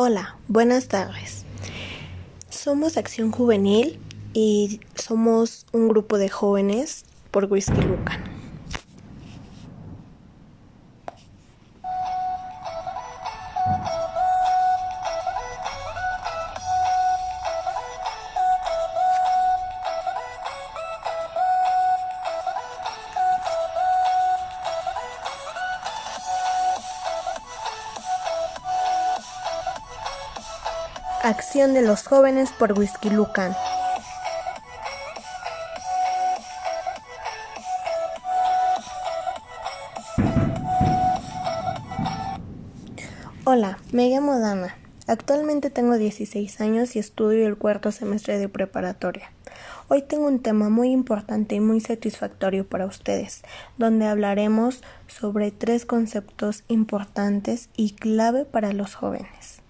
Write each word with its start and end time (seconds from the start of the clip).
Hola, 0.00 0.36
buenas 0.46 0.86
tardes. 0.86 1.44
Somos 2.50 2.96
Acción 2.96 3.32
Juvenil 3.32 3.98
y 4.32 4.78
somos 4.94 5.66
un 5.72 5.88
grupo 5.88 6.18
de 6.18 6.28
jóvenes 6.28 7.04
por 7.32 7.46
Whisky 7.46 7.80
Lucan. 7.80 8.37
De 31.58 31.82
los 31.82 32.04
jóvenes 32.06 32.52
por 32.52 32.78
Whisky 32.78 33.10
Lucan. 33.10 33.52
Hola, 43.44 43.78
me 43.90 44.08
llamo 44.08 44.38
Dana. 44.38 44.76
Actualmente 45.08 45.70
tengo 45.70 45.98
16 45.98 46.60
años 46.60 46.94
y 46.94 47.00
estudio 47.00 47.48
el 47.48 47.58
cuarto 47.58 47.90
semestre 47.90 48.38
de 48.38 48.48
preparatoria. 48.48 49.32
Hoy 49.88 50.02
tengo 50.02 50.28
un 50.28 50.38
tema 50.38 50.68
muy 50.68 50.92
importante 50.92 51.56
y 51.56 51.60
muy 51.60 51.80
satisfactorio 51.80 52.68
para 52.68 52.86
ustedes, 52.86 53.42
donde 53.78 54.06
hablaremos 54.06 54.84
sobre 55.08 55.50
tres 55.50 55.84
conceptos 55.84 56.62
importantes 56.68 57.68
y 57.76 57.94
clave 57.94 58.44
para 58.44 58.72
los 58.72 58.94
jóvenes 58.94 59.60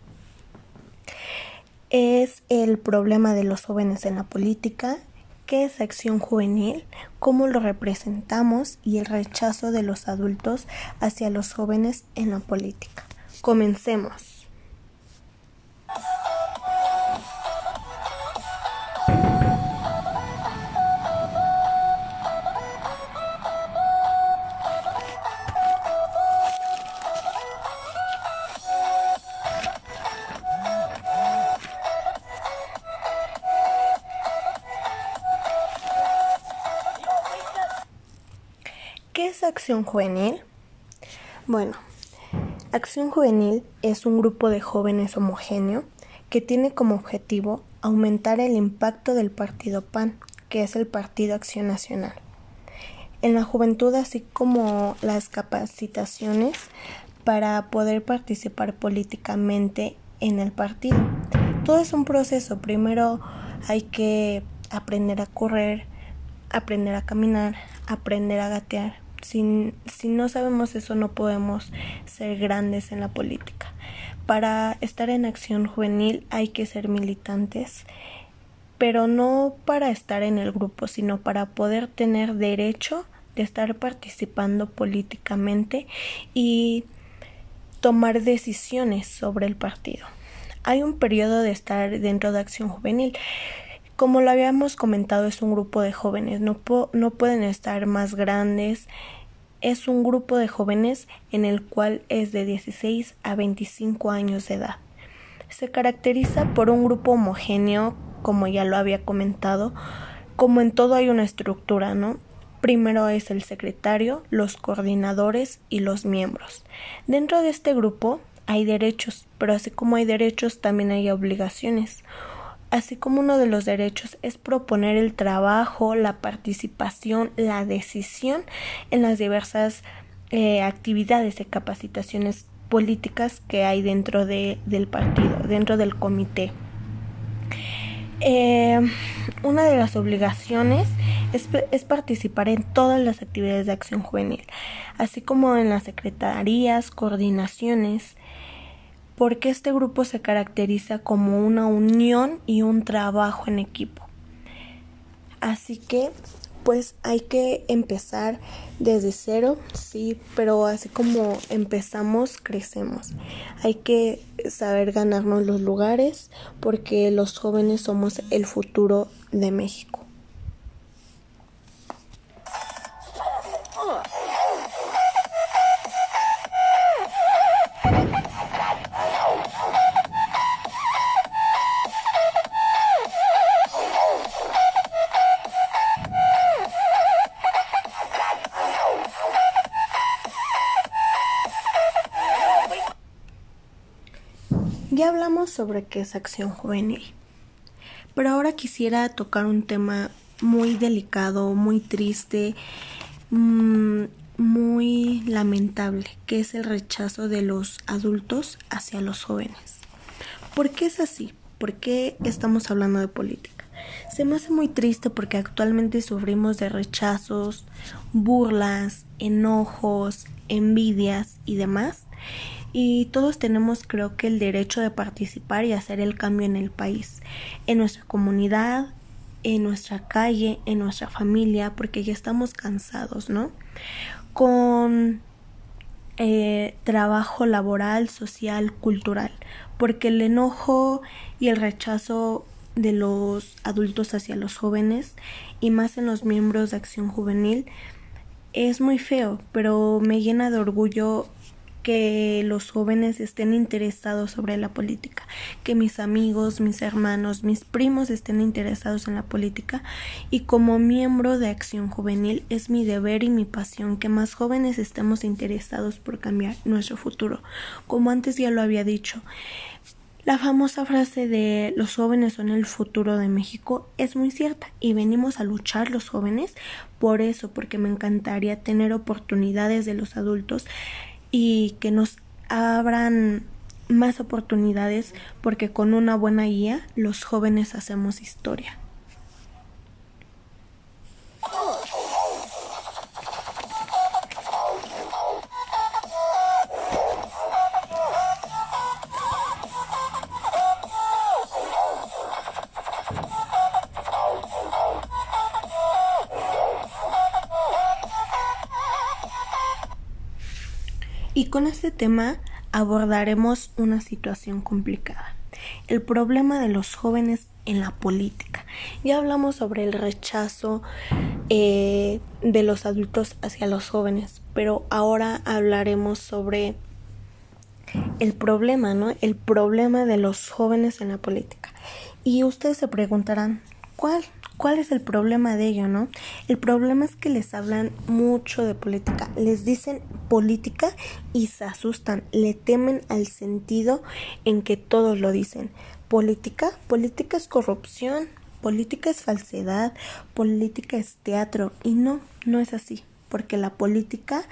es 1.91 2.43
el 2.49 2.79
problema 2.79 3.35
de 3.35 3.45
los 3.45 3.65
jóvenes 3.65 4.05
en 4.05 4.17
la 4.17 4.25
política, 4.25 4.99
qué 5.47 5.65
es 5.65 5.81
acción 5.81 6.19
juvenil, 6.19 6.85
cómo 7.19 7.47
lo 7.47 7.61
representamos 7.61 8.79
y 8.85 8.99
el 8.99 9.07
rechazo 9.07 9.73
de 9.73 9.83
los 9.83 10.07
adultos 10.09 10.67
hacia 11.01 11.31
los 11.31 11.55
jóvenes 11.55 12.05
en 12.15 12.31
la 12.31 12.41
política. 12.41 13.05
Comencemos. 13.41 14.38
Acción 39.69 39.85
Juvenil? 39.85 40.41
Bueno, 41.47 41.75
Acción 42.73 43.11
Juvenil 43.11 43.63
es 43.83 44.07
un 44.07 44.19
grupo 44.19 44.49
de 44.49 44.63
jóvenes 44.63 45.15
homogéneo 45.15 45.85
que 46.31 46.41
tiene 46.41 46.73
como 46.73 46.95
objetivo 46.95 47.63
aumentar 47.83 48.41
el 48.41 48.53
impacto 48.53 49.13
del 49.13 49.31
partido 49.31 49.83
PAN, 49.83 50.19
que 50.49 50.63
es 50.63 50.75
el 50.75 50.87
Partido 50.87 51.35
Acción 51.35 51.69
Nacional, 51.69 52.15
en 53.21 53.35
la 53.35 53.45
juventud, 53.45 53.95
así 53.95 54.25
como 54.33 54.97
las 55.03 55.29
capacitaciones 55.29 56.57
para 57.25 57.69
poder 57.69 58.03
participar 58.03 58.73
políticamente 58.73 59.99
en 60.21 60.39
el 60.39 60.51
partido. 60.51 60.97
Todo 61.67 61.79
es 61.79 61.93
un 61.93 62.07
proceso. 62.07 62.63
Primero 62.63 63.21
hay 63.69 63.83
que 63.83 64.43
aprender 64.71 65.21
a 65.21 65.27
correr, 65.27 65.85
aprender 66.49 66.95
a 66.95 67.05
caminar, 67.05 67.57
aprender 67.87 68.41
a 68.41 68.49
gatear, 68.49 69.07
si, 69.23 69.73
si 69.87 70.09
no 70.09 70.29
sabemos 70.29 70.75
eso 70.75 70.95
no 70.95 71.13
podemos 71.13 71.73
ser 72.07 72.39
grandes 72.39 72.93
en 72.93 73.01
la 73.01 73.09
política. 73.09 73.73
Para 74.27 74.77
estar 74.81 75.11
en 75.11 75.25
acción 75.25 75.67
juvenil 75.67 76.27
hay 76.31 76.49
que 76.49 76.67
ser 76.67 76.89
militantes, 76.89 77.85
pero 78.77 79.07
no 79.07 79.57
para 79.65 79.91
estar 79.91 80.23
en 80.23 80.39
el 80.39 80.53
grupo, 80.53 80.87
sino 80.87 81.19
para 81.19 81.47
poder 81.47 81.89
tener 81.89 82.35
derecho 82.35 83.07
de 83.35 83.43
estar 83.43 83.77
participando 83.77 84.69
políticamente 84.69 85.87
y 86.35 86.85
tomar 87.81 88.23
decisiones 88.23 89.07
sobre 89.07 89.47
el 89.47 89.57
partido. 89.57 90.07
Hay 90.65 90.83
un 90.83 90.99
periodo 90.99 91.43
de 91.43 91.51
estar 91.51 91.99
dentro 92.01 92.33
de 92.33 92.41
acción 92.41 92.69
juvenil 92.69 93.17
como 93.99 94.21
lo 94.21 94.31
habíamos 94.31 94.77
comentado, 94.77 95.27
es 95.27 95.43
un 95.43 95.51
grupo 95.51 95.81
de 95.81 95.93
jóvenes, 95.93 96.41
no, 96.41 96.61
no 96.93 97.11
pueden 97.11 97.43
estar 97.43 97.85
más 97.87 98.15
grandes. 98.15 98.87
Es 99.61 99.89
un 99.89 100.05
grupo 100.05 100.37
de 100.37 100.47
jóvenes 100.47 101.09
en 101.33 101.45
el 101.45 101.65
cual 101.65 102.03
es 102.09 102.31
de 102.31 102.45
16 102.45 103.17
a 103.25 103.35
25 103.35 104.13
años 104.13 104.47
de 104.47 104.55
edad. 104.55 104.77
Se 105.49 105.73
caracteriza 105.73 106.55
por 106.55 106.71
un 106.71 106.85
grupo 106.85 107.11
homogéneo, 107.11 107.97
como 108.23 108.47
ya 108.47 108.65
lo 108.65 108.77
había 108.77 109.05
comentado, 109.05 109.75
como 110.37 110.61
en 110.61 110.71
todo 110.71 110.95
hay 110.95 111.09
una 111.09 111.25
estructura, 111.25 111.97
¿no? 111.97 112.19
Primero 112.61 113.09
es 113.09 113.33
el 113.33 113.43
secretario, 113.43 114.23
los 114.31 114.57
coordinadores 114.57 115.59
y 115.71 115.81
los 115.81 116.05
miembros. 116.05 116.65
Dentro 117.09 117.43
de 117.43 117.49
este 117.49 117.75
grupo 117.75 118.21
hay 118.47 118.65
derechos, 118.65 119.27
pero 119.39 119.55
así 119.55 119.73
como 119.73 119.97
hay 119.97 120.05
derechos 120.05 120.61
también 120.61 120.93
hay 120.93 121.11
obligaciones 121.11 122.05
así 122.71 122.97
como 122.97 123.21
uno 123.21 123.39
de 123.39 123.47
los 123.47 123.65
derechos 123.65 124.19
es 124.23 124.39
proponer 124.39 124.97
el 124.97 125.15
trabajo, 125.15 125.95
la 125.95 126.19
participación, 126.19 127.31
la 127.37 127.65
decisión 127.65 128.43
en 128.91 129.03
las 129.03 129.19
diversas 129.19 129.83
eh, 130.31 130.63
actividades 130.63 131.41
y 131.41 131.45
capacitaciones 131.45 132.47
políticas 132.69 133.41
que 133.49 133.65
hay 133.65 133.81
dentro 133.81 134.27
de, 134.27 134.59
del 134.67 134.87
partido, 134.87 135.39
dentro 135.49 135.77
del 135.77 135.97
comité. 135.97 136.53
Eh, 138.21 138.79
una 139.43 139.65
de 139.65 139.77
las 139.79 139.97
obligaciones 139.97 140.89
es, 141.33 141.49
es, 141.71 141.85
participar 141.85 142.49
en 142.49 142.65
todas 142.65 143.01
las 143.01 143.23
actividades 143.23 143.67
de 143.67 143.73
acción 143.73 144.03
juvenil, 144.03 144.43
así 144.99 145.23
como 145.23 145.57
en 145.57 145.71
las 145.71 145.85
secretarías, 145.85 146.91
coordinaciones, 146.91 148.17
porque 149.19 149.51
este 149.51 149.73
grupo 149.73 150.05
se 150.05 150.21
caracteriza 150.21 151.01
como 151.01 151.45
una 151.45 151.67
unión 151.67 152.39
y 152.47 152.63
un 152.63 152.85
trabajo 152.85 153.45
en 153.49 153.59
equipo. 153.59 154.07
Así 155.41 155.77
que 155.77 156.11
pues 156.63 156.95
hay 157.03 157.21
que 157.21 157.65
empezar 157.69 158.41
desde 158.79 159.11
cero, 159.11 159.57
sí, 159.73 160.21
pero 160.37 160.67
así 160.67 160.89
como 160.89 161.39
empezamos, 161.49 162.37
crecemos. 162.43 163.13
Hay 163.63 163.75
que 163.75 164.23
saber 164.51 164.93
ganarnos 164.93 165.47
los 165.47 165.63
lugares 165.63 166.31
porque 166.61 167.11
los 167.11 167.39
jóvenes 167.39 167.81
somos 167.81 168.23
el 168.31 168.45
futuro 168.47 169.09
de 169.33 169.51
México. 169.51 170.08
Sobre 195.59 195.87
qué 195.87 196.03
es 196.03 196.15
acción 196.15 196.51
juvenil, 196.51 197.03
pero 198.15 198.31
ahora 198.31 198.53
quisiera 198.53 199.09
tocar 199.09 199.45
un 199.45 199.65
tema 199.65 200.13
muy 200.41 200.77
delicado, 200.77 201.53
muy 201.57 201.81
triste, 201.81 202.55
mm, 203.31 204.05
muy 204.37 205.23
lamentable, 205.27 206.07
que 206.27 206.39
es 206.39 206.55
el 206.55 206.63
rechazo 206.63 207.29
de 207.29 207.43
los 207.43 207.79
adultos 207.89 208.61
hacia 208.71 209.01
los 209.01 209.25
jóvenes. 209.25 209.79
¿Por 210.55 210.71
qué 210.71 210.87
es 210.87 211.01
así? 211.01 211.33
¿Por 211.59 211.73
qué 211.73 212.17
estamos 212.23 212.71
hablando 212.71 213.01
de 213.01 213.09
política? 213.09 213.65
Se 214.15 214.25
me 214.25 214.37
hace 214.37 214.53
muy 214.53 214.69
triste 214.69 215.11
porque 215.11 215.39
actualmente 215.39 216.03
sufrimos 216.03 216.59
de 216.59 216.69
rechazos, 216.69 217.65
burlas, 218.13 219.07
enojos, 219.19 220.27
envidias 220.47 221.39
y 221.47 221.57
demás 221.57 222.05
y 222.73 223.07
todos 223.07 223.39
tenemos 223.39 223.85
creo 223.87 224.17
que 224.17 224.27
el 224.27 224.39
derecho 224.39 224.81
de 224.81 224.91
participar 224.91 225.65
y 225.65 225.73
hacer 225.73 226.01
el 226.01 226.17
cambio 226.17 226.47
en 226.47 226.57
el 226.57 226.71
país, 226.71 227.23
en 227.67 227.79
nuestra 227.79 228.05
comunidad, 228.05 228.89
en 229.43 229.63
nuestra 229.63 230.07
calle, 230.09 230.59
en 230.67 230.79
nuestra 230.79 231.09
familia, 231.09 231.75
porque 231.75 232.05
ya 232.05 232.13
estamos 232.13 232.53
cansados, 232.55 233.31
¿no? 233.31 233.51
Con 234.33 235.21
eh, 236.19 236.75
trabajo 236.85 237.47
laboral, 237.47 238.09
social, 238.09 238.73
cultural, 238.73 239.33
porque 239.79 240.09
el 240.09 240.21
enojo 240.21 241.03
y 241.39 241.49
el 241.49 241.57
rechazo 241.57 242.45
de 242.75 242.93
los 242.93 243.57
adultos 243.65 244.15
hacia 244.15 244.37
los 244.37 244.57
jóvenes 244.57 245.15
y 245.61 245.71
más 245.71 245.99
en 245.99 246.07
los 246.07 246.25
miembros 246.25 246.71
de 246.71 246.77
Acción 246.77 247.09
Juvenil 247.09 247.67
es 248.53 248.81
muy 248.81 248.99
feo, 248.99 249.41
pero 249.53 250.01
me 250.03 250.21
llena 250.21 250.51
de 250.51 250.59
orgullo 250.59 251.29
que 251.83 252.43
los 252.45 252.71
jóvenes 252.71 253.21
estén 253.21 253.55
interesados 253.55 254.33
sobre 254.33 254.57
la 254.57 254.69
política, 254.69 255.27
que 255.63 255.75
mis 255.75 256.01
amigos, 256.01 256.61
mis 256.61 256.83
hermanos, 256.83 257.45
mis 257.45 257.65
primos 257.65 258.11
estén 258.11 258.41
interesados 258.41 259.09
en 259.09 259.15
la 259.15 259.23
política 259.23 259.83
y 260.31 260.41
como 260.41 260.79
miembro 260.79 261.39
de 261.39 261.49
Acción 261.49 261.89
Juvenil 261.89 262.45
es 262.49 262.71
mi 262.71 262.85
deber 262.85 263.25
y 263.25 263.31
mi 263.31 263.45
pasión 263.45 263.97
que 263.97 264.09
más 264.09 264.35
jóvenes 264.35 264.79
estemos 264.79 265.25
interesados 265.25 265.99
por 265.99 266.19
cambiar 266.19 266.57
nuestro 266.65 266.97
futuro. 266.97 267.43
Como 267.87 268.11
antes 268.11 268.37
ya 268.37 268.51
lo 268.51 268.63
había 268.63 268.85
dicho, 268.85 269.23
la 270.29 270.37
famosa 270.37 270.85
frase 270.85 271.27
de 271.27 271.73
los 271.75 271.97
jóvenes 271.97 272.35
son 272.35 272.51
el 272.51 272.67
futuro 272.67 273.17
de 273.17 273.29
México 273.29 273.89
es 273.97 274.15
muy 274.15 274.31
cierta 274.31 274.71
y 274.79 274.93
venimos 274.93 275.41
a 275.41 275.45
luchar 275.45 275.91
los 275.91 276.11
jóvenes 276.11 276.55
por 276.99 277.23
eso, 277.23 277.51
porque 277.51 277.79
me 277.79 277.89
encantaría 277.89 278.61
tener 278.61 278.93
oportunidades 278.93 279.87
de 279.87 279.95
los 279.95 280.19
adultos 280.19 280.67
y 281.31 281.77
que 281.81 281.91
nos 281.91 282.17
abran 282.49 283.45
más 283.89 284.21
oportunidades 284.21 285.15
porque 285.41 285.71
con 285.73 285.95
una 285.95 286.15
buena 286.15 286.45
guía 286.45 286.87
los 286.95 287.25
jóvenes 287.25 287.75
hacemos 287.75 288.21
historia. 288.21 288.79
Con 311.59 311.67
este 311.67 311.91
tema 311.91 312.37
abordaremos 312.71 313.73
una 313.77 314.01
situación 314.01 314.61
complicada, 314.61 315.35
el 315.89 316.01
problema 316.01 316.61
de 316.61 316.69
los 316.69 316.95
jóvenes 316.95 317.49
en 317.67 317.81
la 317.81 317.91
política. 317.91 318.65
Ya 319.03 319.19
hablamos 319.19 319.57
sobre 319.57 319.83
el 319.83 319.93
rechazo 319.93 320.83
eh, 321.49 322.21
de 322.43 322.63
los 322.63 322.87
adultos 322.87 323.35
hacia 323.43 323.67
los 323.67 323.91
jóvenes, 323.91 324.41
pero 324.55 324.87
ahora 324.89 325.43
hablaremos 325.45 326.21
sobre 326.21 326.77
el 328.21 328.35
problema, 328.35 328.95
¿no? 328.95 329.17
El 329.21 329.35
problema 329.35 330.05
de 330.05 330.17
los 330.17 330.51
jóvenes 330.51 331.01
en 331.01 331.09
la 331.09 331.19
política. 331.19 331.73
Y 332.23 332.45
ustedes 332.45 332.77
se 332.77 332.87
preguntarán, 332.87 333.63
¿cuál? 333.97 334.23
¿Cuál 334.59 334.81
es 334.81 334.91
el 334.91 335.01
problema 335.01 335.57
de 335.57 335.69
ello, 335.69 335.87
no? 335.87 336.09
El 336.49 336.59
problema 336.59 337.05
es 337.05 337.15
que 337.15 337.29
les 337.29 337.55
hablan 337.55 337.93
mucho 338.09 338.65
de 338.65 338.75
política, 338.75 339.31
les 339.37 339.65
dicen 339.65 340.01
política 340.29 340.91
y 341.33 341.47
se 341.47 341.65
asustan, 341.65 342.25
le 342.33 342.55
temen 342.55 343.03
al 343.09 343.29
sentido 343.29 344.03
en 344.45 344.63
que 344.63 344.77
todos 344.77 345.21
lo 345.21 345.31
dicen. 345.31 345.71
Política, 346.09 346.73
política 346.89 347.37
es 347.37 347.47
corrupción, 347.47 348.27
política 348.61 349.11
es 349.11 349.23
falsedad, 349.23 349.95
política 350.35 350.97
es 350.97 351.15
teatro 351.23 351.71
y 351.85 351.95
no, 351.95 352.19
no 352.45 352.59
es 352.59 352.75
así, 352.75 353.05
porque 353.29 353.59
la 353.59 353.71
política 353.71 354.43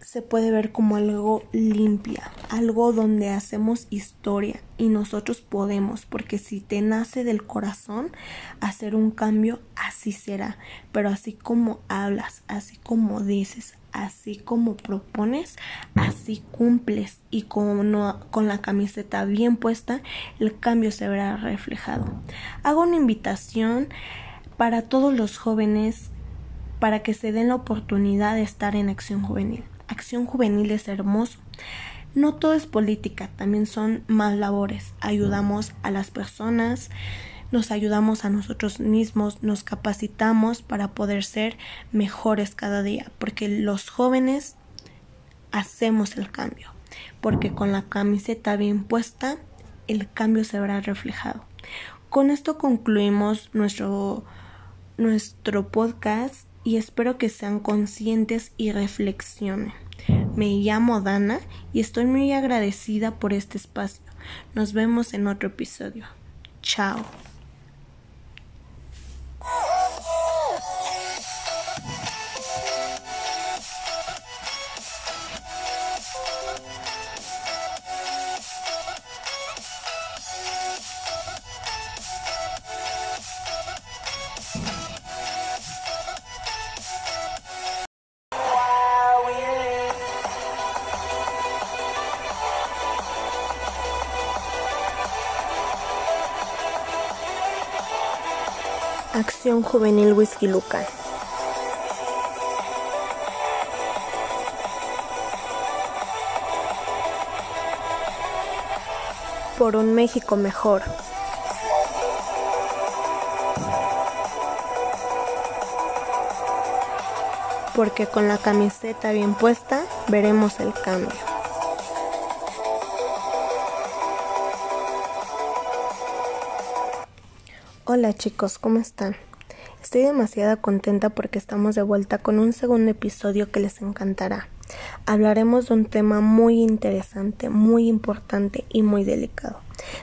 se 0.00 0.22
puede 0.22 0.50
ver 0.50 0.72
como 0.72 0.96
algo 0.96 1.44
limpia, 1.52 2.30
algo 2.48 2.92
donde 2.92 3.28
hacemos 3.28 3.86
historia 3.90 4.60
y 4.78 4.88
nosotros 4.88 5.42
podemos, 5.42 6.06
porque 6.06 6.38
si 6.38 6.60
te 6.60 6.80
nace 6.80 7.22
del 7.22 7.46
corazón 7.46 8.10
hacer 8.60 8.94
un 8.94 9.10
cambio, 9.10 9.60
así 9.76 10.12
será, 10.12 10.56
pero 10.90 11.10
así 11.10 11.34
como 11.34 11.80
hablas, 11.88 12.42
así 12.48 12.78
como 12.78 13.20
dices, 13.20 13.74
así 13.92 14.36
como 14.36 14.76
propones, 14.76 15.56
así 15.94 16.42
cumples 16.50 17.20
y 17.30 17.42
con, 17.42 17.94
con 18.30 18.48
la 18.48 18.58
camiseta 18.62 19.24
bien 19.26 19.56
puesta, 19.56 20.00
el 20.38 20.58
cambio 20.58 20.92
se 20.92 21.08
verá 21.08 21.36
reflejado. 21.36 22.06
Hago 22.62 22.82
una 22.82 22.96
invitación 22.96 23.88
para 24.56 24.82
todos 24.82 25.14
los 25.14 25.36
jóvenes 25.36 26.10
para 26.78 27.02
que 27.02 27.12
se 27.12 27.32
den 27.32 27.48
la 27.48 27.56
oportunidad 27.56 28.34
de 28.34 28.42
estar 28.42 28.74
en 28.74 28.88
acción 28.88 29.22
juvenil. 29.22 29.64
Acción 29.90 30.24
Juvenil 30.24 30.70
es 30.70 30.86
hermoso. 30.86 31.40
No 32.14 32.34
todo 32.34 32.54
es 32.54 32.66
política, 32.66 33.28
también 33.36 33.66
son 33.66 34.04
más 34.06 34.38
labores. 34.38 34.94
Ayudamos 35.00 35.72
a 35.82 35.90
las 35.90 36.12
personas, 36.12 36.90
nos 37.50 37.72
ayudamos 37.72 38.24
a 38.24 38.30
nosotros 38.30 38.78
mismos, 38.78 39.42
nos 39.42 39.64
capacitamos 39.64 40.62
para 40.62 40.92
poder 40.92 41.24
ser 41.24 41.56
mejores 41.90 42.54
cada 42.54 42.84
día, 42.84 43.10
porque 43.18 43.48
los 43.48 43.90
jóvenes 43.90 44.54
hacemos 45.50 46.16
el 46.16 46.30
cambio, 46.30 46.68
porque 47.20 47.52
con 47.52 47.72
la 47.72 47.82
camiseta 47.82 48.54
bien 48.54 48.84
puesta, 48.84 49.38
el 49.88 50.08
cambio 50.08 50.44
se 50.44 50.60
verá 50.60 50.80
reflejado. 50.80 51.44
Con 52.10 52.30
esto 52.30 52.58
concluimos 52.58 53.50
nuestro, 53.54 54.24
nuestro 54.98 55.68
podcast 55.68 56.46
y 56.64 56.76
espero 56.76 57.18
que 57.18 57.28
sean 57.28 57.60
conscientes 57.60 58.52
y 58.56 58.72
reflexionen. 58.72 59.72
Me 60.34 60.48
llamo 60.58 61.00
Dana 61.00 61.40
y 61.72 61.80
estoy 61.80 62.06
muy 62.06 62.32
agradecida 62.32 63.18
por 63.18 63.32
este 63.32 63.58
espacio. 63.58 64.02
Nos 64.54 64.72
vemos 64.72 65.14
en 65.14 65.26
otro 65.26 65.48
episodio. 65.48 66.04
Chao. 66.62 67.04
Juvenil 99.42 100.12
Whisky 100.12 100.46
Lucan. 100.48 100.84
Por 109.56 109.76
un 109.76 109.94
México 109.94 110.36
mejor. 110.36 110.82
Porque 117.74 118.06
con 118.06 118.28
la 118.28 118.36
camiseta 118.36 119.10
bien 119.12 119.34
puesta 119.34 119.80
veremos 120.08 120.60
el 120.60 120.74
cambio. 120.74 121.18
Hola 127.86 128.12
chicos, 128.12 128.58
¿cómo 128.58 128.78
están? 128.78 129.16
Estoy 129.90 130.02
demasiado 130.02 130.56
contenta 130.60 131.08
porque 131.10 131.36
estamos 131.36 131.74
de 131.74 131.82
vuelta 131.82 132.18
con 132.18 132.38
un 132.38 132.52
segundo 132.52 132.92
episodio 132.92 133.50
que 133.50 133.58
les 133.58 133.82
encantará. 133.82 134.48
Hablaremos 135.04 135.66
de 135.66 135.74
un 135.74 135.84
tema 135.84 136.20
muy 136.20 136.62
interesante, 136.62 137.48
muy 137.48 137.88
importante 137.88 138.64
y 138.68 138.82
muy 138.84 139.02
delicado. 139.02 139.58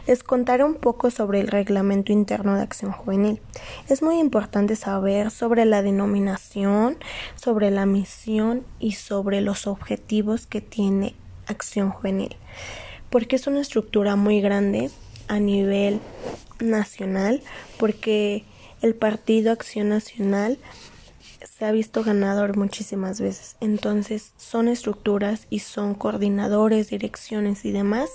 Les 0.06 0.24
contaré 0.24 0.66
un 0.66 0.76
poco 0.76 1.10
sobre 1.10 1.40
el 1.40 1.48
reglamento 1.48 2.12
interno 2.12 2.58
de 2.58 2.64
acción 2.64 2.92
juvenil. 2.92 3.40
Es 3.88 4.02
muy 4.02 4.20
importante 4.20 4.76
saber 4.76 5.32
sobre 5.32 5.64
la 5.64 5.82
denominación, 5.82 6.98
sobre 7.38 7.72
la 7.72 7.86
misión 7.86 8.66
y 8.82 8.92
sobre 8.92 9.40
los 9.40 9.68
objetivos 9.68 10.48
que 10.48 10.60
tiene 10.60 11.16
acción 11.46 11.92
juvenil, 11.92 12.36
porque 13.10 13.38
es 13.38 13.48
una 13.48 13.62
estructura 13.62 14.18
muy 14.18 14.42
grande 14.42 14.92
a 15.30 15.40
nivel 15.40 16.02
nacional 16.60 17.42
porque 17.78 18.44
el 18.82 18.96
Partido 18.96 19.52
Acción 19.52 19.90
Nacional 19.90 20.58
se 21.46 21.66
ha 21.66 21.72
visto 21.72 22.04
ganador 22.04 22.58
muchísimas 22.58 23.20
veces. 23.20 23.58
Entonces 23.62 24.34
son 24.38 24.68
estructuras 24.68 25.48
y 25.50 25.60
son 25.60 25.96
coordinadores, 25.96 26.90
direcciones 26.90 27.66
y 27.66 27.72
demás 27.72 28.10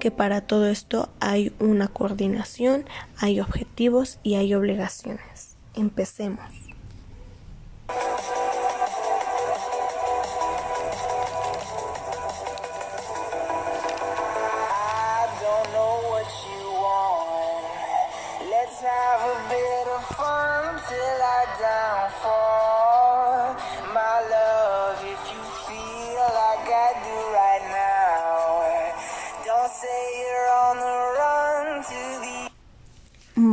que 0.00 0.10
para 0.10 0.42
todo 0.42 0.68
esto 0.68 1.08
hay 1.20 1.52
una 1.58 1.88
coordinación, 1.88 2.84
hay 3.16 3.40
objetivos 3.40 4.18
y 4.22 4.34
hay 4.34 4.54
obligaciones. 4.54 5.56
Empecemos. 5.74 6.73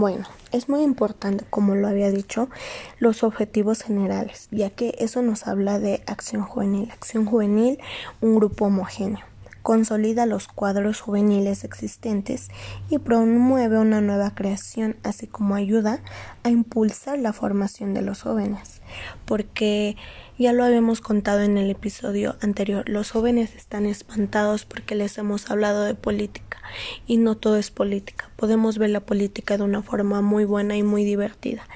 Bueno, 0.01 0.25
es 0.51 0.67
muy 0.67 0.81
importante, 0.81 1.46
como 1.51 1.75
lo 1.75 1.88
había 1.88 2.10
dicho, 2.10 2.50
los 2.98 3.22
objetivos 3.22 3.84
generales, 3.84 4.48
ya 4.50 4.72
que 4.72 4.96
eso 4.98 5.22
nos 5.22 5.46
habla 5.46 5.77
de 5.77 6.01
acción 6.08 6.41
juvenil. 6.41 6.89
Acción 6.91 7.27
juvenil, 7.27 7.77
un 8.20 8.36
grupo 8.36 8.65
homogéneo 8.65 9.30
consolida 9.62 10.25
los 10.25 10.48
cuadros 10.48 11.01
juveniles 11.01 11.63
existentes 11.63 12.50
y 12.89 13.00
promueve 13.00 13.77
una 13.77 14.01
nueva 14.01 14.34
creación, 14.34 14.96
así 15.03 15.27
como 15.27 15.56
ayuda 15.56 16.01
a 16.44 16.50
impulsar 16.50 17.20
la 17.20 17.34
formación 17.34 17.94
de 17.94 18.01
los 18.01 18.24
jóvenes. 18.24 18.82
Porque 19.25 19.98
ya 20.38 20.53
lo 20.53 20.63
habíamos 20.63 21.01
contado 21.01 21.41
en 21.41 21.58
el 21.58 21.70
episodio 21.70 22.36
anterior, 22.41 22.88
los 22.89 23.12
jóvenes 23.12 23.56
están 23.56 23.86
espantados 23.86 24.65
porque 24.65 24.96
les 24.96 25.18
hemos 25.18 25.51
hablado 25.51 25.84
de 25.84 25.94
política 25.94 26.58
y 27.06 27.18
no 27.18 27.38
todo 27.38 27.58
es 27.58 27.70
política. 27.72 28.30
Podemos 28.38 28.77
ver 28.77 28.89
la 28.89 29.01
política 29.01 29.58
de 29.58 29.63
una 29.63 29.84
forma 29.84 30.22
muy 30.22 30.46
buena 30.46 30.75
y 30.77 30.84
muy 30.84 31.03
divertida. 31.03 31.68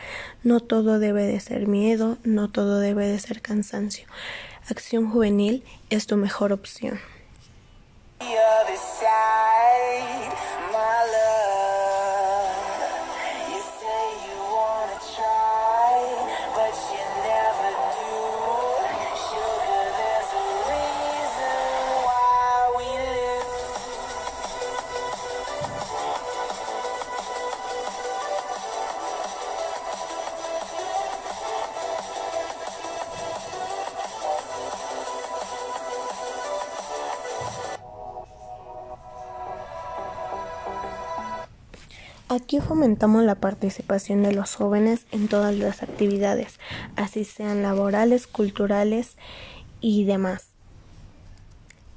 No 0.43 0.59
todo 0.59 0.99
debe 0.99 1.23
de 1.23 1.39
ser 1.39 1.67
miedo, 1.67 2.17
no 2.23 2.49
todo 2.49 2.79
debe 2.79 3.07
de 3.07 3.19
ser 3.19 3.41
cansancio. 3.41 4.07
Acción 4.67 5.11
juvenil 5.11 5.63
es 5.91 6.07
tu 6.07 6.17
mejor 6.17 6.51
opción. 6.51 6.99
The 8.25 8.37
other 8.41 8.75
side, 8.75 10.33
my 10.73 11.09
love. 11.13 11.44
Aquí 42.45 42.59
fomentamos 42.59 43.23
la 43.23 43.33
participación 43.33 44.21
de 44.21 44.31
los 44.31 44.53
jóvenes 44.53 45.07
en 45.11 45.27
todas 45.27 45.55
las 45.55 45.81
actividades, 45.81 46.59
así 46.95 47.23
sean 47.23 47.63
laborales, 47.63 48.27
culturales 48.27 49.17
y 49.81 50.03
demás. 50.03 50.49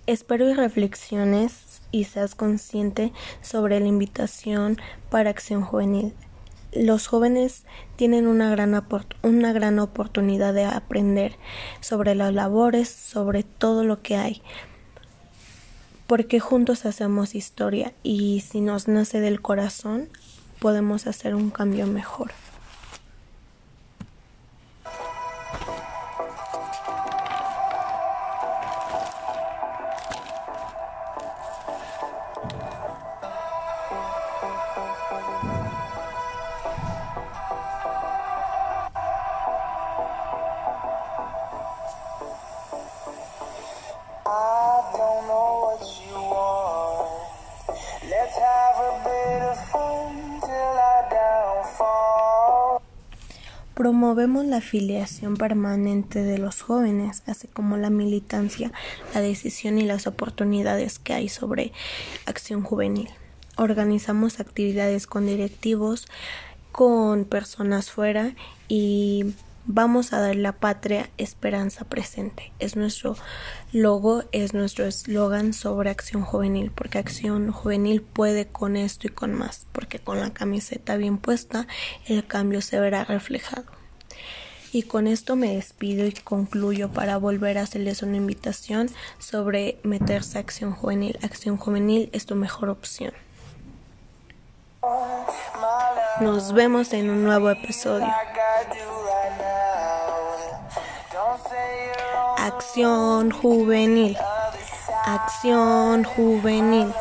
Espero 0.07 0.49
y 0.49 0.55
reflexiones 0.55 1.83
y 1.91 2.05
seas 2.05 2.35
consciente 2.35 3.13
sobre 3.43 3.79
la 3.79 3.89
invitación 3.89 4.79
para 5.11 5.29
acción 5.29 5.61
juvenil. 5.61 6.15
Los 6.73 7.09
jóvenes 7.09 7.67
tienen 7.97 8.27
una 8.27 8.49
gran, 8.49 8.83
una 9.23 9.53
gran 9.53 9.79
oportunidad 9.79 10.55
de 10.55 10.65
aprender 10.65 11.37
sobre 11.83 12.15
las 12.15 12.33
labores, 12.33 12.89
sobre 12.89 13.43
todo 13.43 13.85
lo 13.85 14.01
que 14.01 14.17
hay, 14.17 14.41
porque 16.07 16.41
juntos 16.41 16.87
hacemos 16.87 17.35
historia 17.35 17.93
y 18.03 18.41
si 18.41 18.63
nos 18.63 18.89
nace 18.89 19.21
del 19.21 19.43
corazón, 19.43 20.09
podemos 20.59 21.07
hacer 21.07 21.35
un 21.35 21.51
cambio 21.51 21.87
mejor. 21.87 22.33
La 54.59 54.65
afiliación 54.65 55.37
permanente 55.37 56.25
de 56.25 56.39
los 56.39 56.63
jóvenes, 56.63 57.23
así 57.27 57.47
como 57.47 57.77
la 57.77 57.91
militancia, 57.91 58.73
la 59.15 59.21
decisión 59.21 59.79
y 59.79 59.83
las 59.83 60.09
oportunidades 60.09 60.99
que 60.99 61.15
hay 61.15 61.29
sobre 61.29 61.73
acción 62.27 62.65
juvenil. 62.65 63.09
Organizamos 63.57 64.41
actividades 64.41 65.07
con 65.07 65.27
directivos, 65.27 66.09
con 66.73 67.25
personas 67.25 67.91
fuera 67.91 68.35
y 68.67 69.27
Vamos 69.71 70.15
a 70.15 70.21
dar 70.21 70.35
la 70.35 70.53
patria 70.53 71.11
esperanza 71.19 71.85
presente. 71.85 72.53
Es 72.59 72.75
nuestro 72.75 73.17
logo, 73.71 74.25
es 74.33 74.55
nuestro 74.55 74.87
eslogan 74.87 75.53
sobre 75.53 75.91
acción 75.91 76.23
juvenil, 76.23 76.73
porque 76.75 76.97
acción 76.97 77.53
juvenil 77.53 78.01
puede 78.01 78.47
con 78.47 78.79
esto 78.79 79.09
y 79.09 79.11
con 79.11 79.35
más, 79.35 79.67
porque 79.73 79.99
con 79.99 80.21
la 80.21 80.33
camiseta 80.33 80.97
bien 80.97 81.19
puesta 81.19 81.67
el 82.07 82.27
cambio 82.27 82.63
se 82.63 82.81
verá 82.81 83.05
reflejado. 83.05 83.78
Y 84.73 84.83
con 84.83 85.07
esto 85.07 85.37
me 85.37 85.55
despido 85.55 86.07
y 86.07 86.13
concluyo 86.13 86.91
para 86.91 87.17
volver 87.17 87.59
a 87.59 87.63
hacerles 87.63 88.03
una 88.03 88.17
invitación 88.17 88.91
sobre 89.19 89.79
meterse 89.83 90.39
a 90.39 90.41
acción 90.41 90.73
juvenil. 90.73 91.19
Acción 91.23 91.57
juvenil 91.57 92.11
es 92.13 92.27
tu 92.27 92.35
mejor 92.35 92.69
opción. 92.69 93.13
Nos 96.21 96.53
vemos 96.53 96.93
en 96.93 97.11
un 97.11 97.25
nuevo 97.25 97.51
episodio. 97.51 98.09
Acción 102.37 103.31
juvenil. 103.31 104.17
Acción 105.05 106.05
juvenil. 106.05 106.93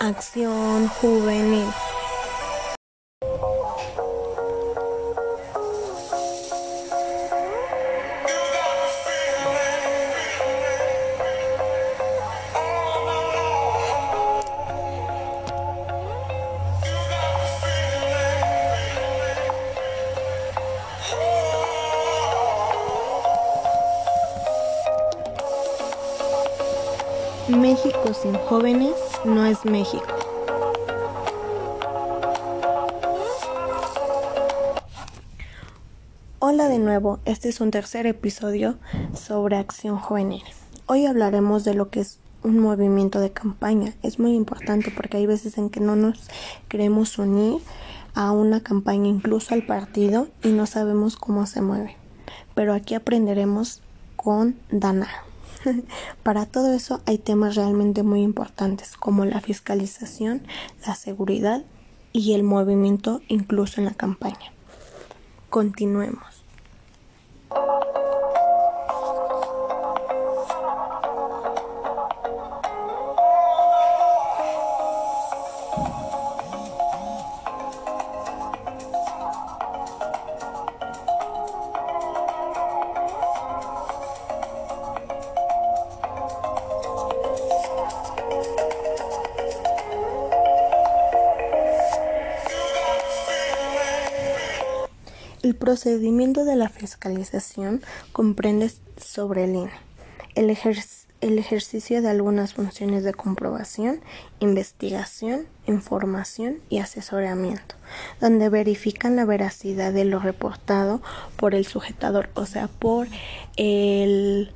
Acción 0.00 0.88
juvenil. 0.88 1.68
México. 29.64 30.04
Hola 36.38 36.68
de 36.68 36.78
nuevo, 36.78 37.20
este 37.24 37.48
es 37.48 37.60
un 37.60 37.70
tercer 37.70 38.06
episodio 38.06 38.76
sobre 39.14 39.56
acción 39.56 39.98
juvenil. 39.98 40.42
Hoy 40.86 41.06
hablaremos 41.06 41.64
de 41.64 41.74
lo 41.74 41.88
que 41.90 42.00
es 42.00 42.18
un 42.42 42.58
movimiento 42.58 43.20
de 43.20 43.30
campaña. 43.30 43.94
Es 44.02 44.18
muy 44.18 44.34
importante 44.34 44.92
porque 44.94 45.18
hay 45.18 45.26
veces 45.26 45.56
en 45.58 45.70
que 45.70 45.80
no 45.80 45.96
nos 45.96 46.28
queremos 46.68 47.18
unir 47.18 47.60
a 48.14 48.32
una 48.32 48.60
campaña, 48.60 49.08
incluso 49.08 49.54
al 49.54 49.64
partido, 49.64 50.28
y 50.42 50.48
no 50.48 50.66
sabemos 50.66 51.16
cómo 51.16 51.46
se 51.46 51.62
mueve. 51.62 51.96
Pero 52.54 52.74
aquí 52.74 52.94
aprenderemos 52.94 53.80
con 54.16 54.56
Dana. 54.70 55.08
Para 56.22 56.46
todo 56.46 56.72
eso 56.72 57.00
hay 57.06 57.18
temas 57.18 57.56
realmente 57.56 58.02
muy 58.02 58.22
importantes 58.22 58.96
como 58.96 59.24
la 59.24 59.40
fiscalización, 59.40 60.42
la 60.86 60.94
seguridad 60.94 61.64
y 62.12 62.34
el 62.34 62.42
movimiento 62.42 63.20
incluso 63.28 63.80
en 63.80 63.86
la 63.86 63.94
campaña. 63.94 64.52
Continuemos. 65.50 66.44
Procedimiento 95.72 96.44
de 96.44 96.54
la 96.54 96.68
fiscalización 96.68 97.80
comprende 98.12 98.70
sobre 98.98 99.44
el 99.44 99.54
INE 99.54 99.70
el, 100.34 100.54
el 101.22 101.38
ejercicio 101.38 102.02
de 102.02 102.10
algunas 102.10 102.52
funciones 102.52 103.04
de 103.04 103.14
comprobación, 103.14 104.02
investigación, 104.38 105.46
información 105.66 106.58
y 106.68 106.80
asesoramiento, 106.80 107.74
donde 108.20 108.50
verifican 108.50 109.16
la 109.16 109.24
veracidad 109.24 109.94
de 109.94 110.04
lo 110.04 110.18
reportado 110.18 111.00
por 111.36 111.54
el 111.54 111.64
sujetador, 111.64 112.28
o 112.34 112.44
sea, 112.44 112.68
por 112.68 113.08
el, 113.56 114.52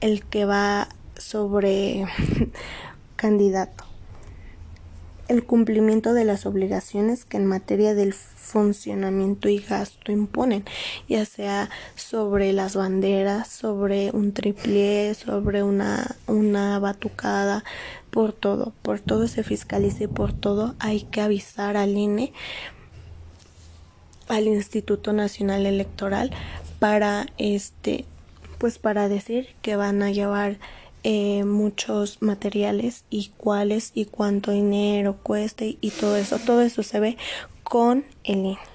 el 0.00 0.24
que 0.24 0.46
va 0.46 0.88
sobre 1.16 2.06
candidato 3.14 3.89
el 5.30 5.44
cumplimiento 5.44 6.12
de 6.12 6.24
las 6.24 6.44
obligaciones 6.44 7.24
que 7.24 7.36
en 7.36 7.46
materia 7.46 7.94
del 7.94 8.14
funcionamiento 8.14 9.48
y 9.48 9.58
gasto 9.58 10.10
imponen, 10.10 10.64
ya 11.08 11.24
sea 11.24 11.70
sobre 11.94 12.52
las 12.52 12.74
banderas, 12.74 13.46
sobre 13.46 14.10
un 14.10 14.32
triple, 14.32 15.14
sobre 15.14 15.62
una, 15.62 16.16
una 16.26 16.80
batucada, 16.80 17.62
por 18.10 18.32
todo, 18.32 18.72
por 18.82 18.98
todo 18.98 19.28
se 19.28 19.44
fiscaliza 19.44 20.04
y 20.04 20.08
por 20.08 20.32
todo 20.32 20.74
hay 20.80 21.02
que 21.02 21.20
avisar 21.20 21.76
al 21.76 21.96
INE, 21.96 22.32
al 24.26 24.48
Instituto 24.48 25.12
Nacional 25.12 25.64
Electoral, 25.64 26.32
para 26.80 27.26
este, 27.38 28.04
pues 28.58 28.80
para 28.80 29.08
decir 29.08 29.50
que 29.62 29.76
van 29.76 30.02
a 30.02 30.10
llevar 30.10 30.58
eh, 31.02 31.44
muchos 31.44 32.20
materiales 32.20 33.04
y 33.10 33.32
cuáles 33.36 33.92
y 33.94 34.04
cuánto 34.06 34.50
dinero 34.52 35.16
cueste 35.22 35.78
y 35.80 35.90
todo 35.90 36.16
eso. 36.16 36.38
Todo 36.38 36.62
eso 36.62 36.82
se 36.82 37.00
ve 37.00 37.16
con 37.62 38.04
el 38.24 38.38
INE. 38.38 38.69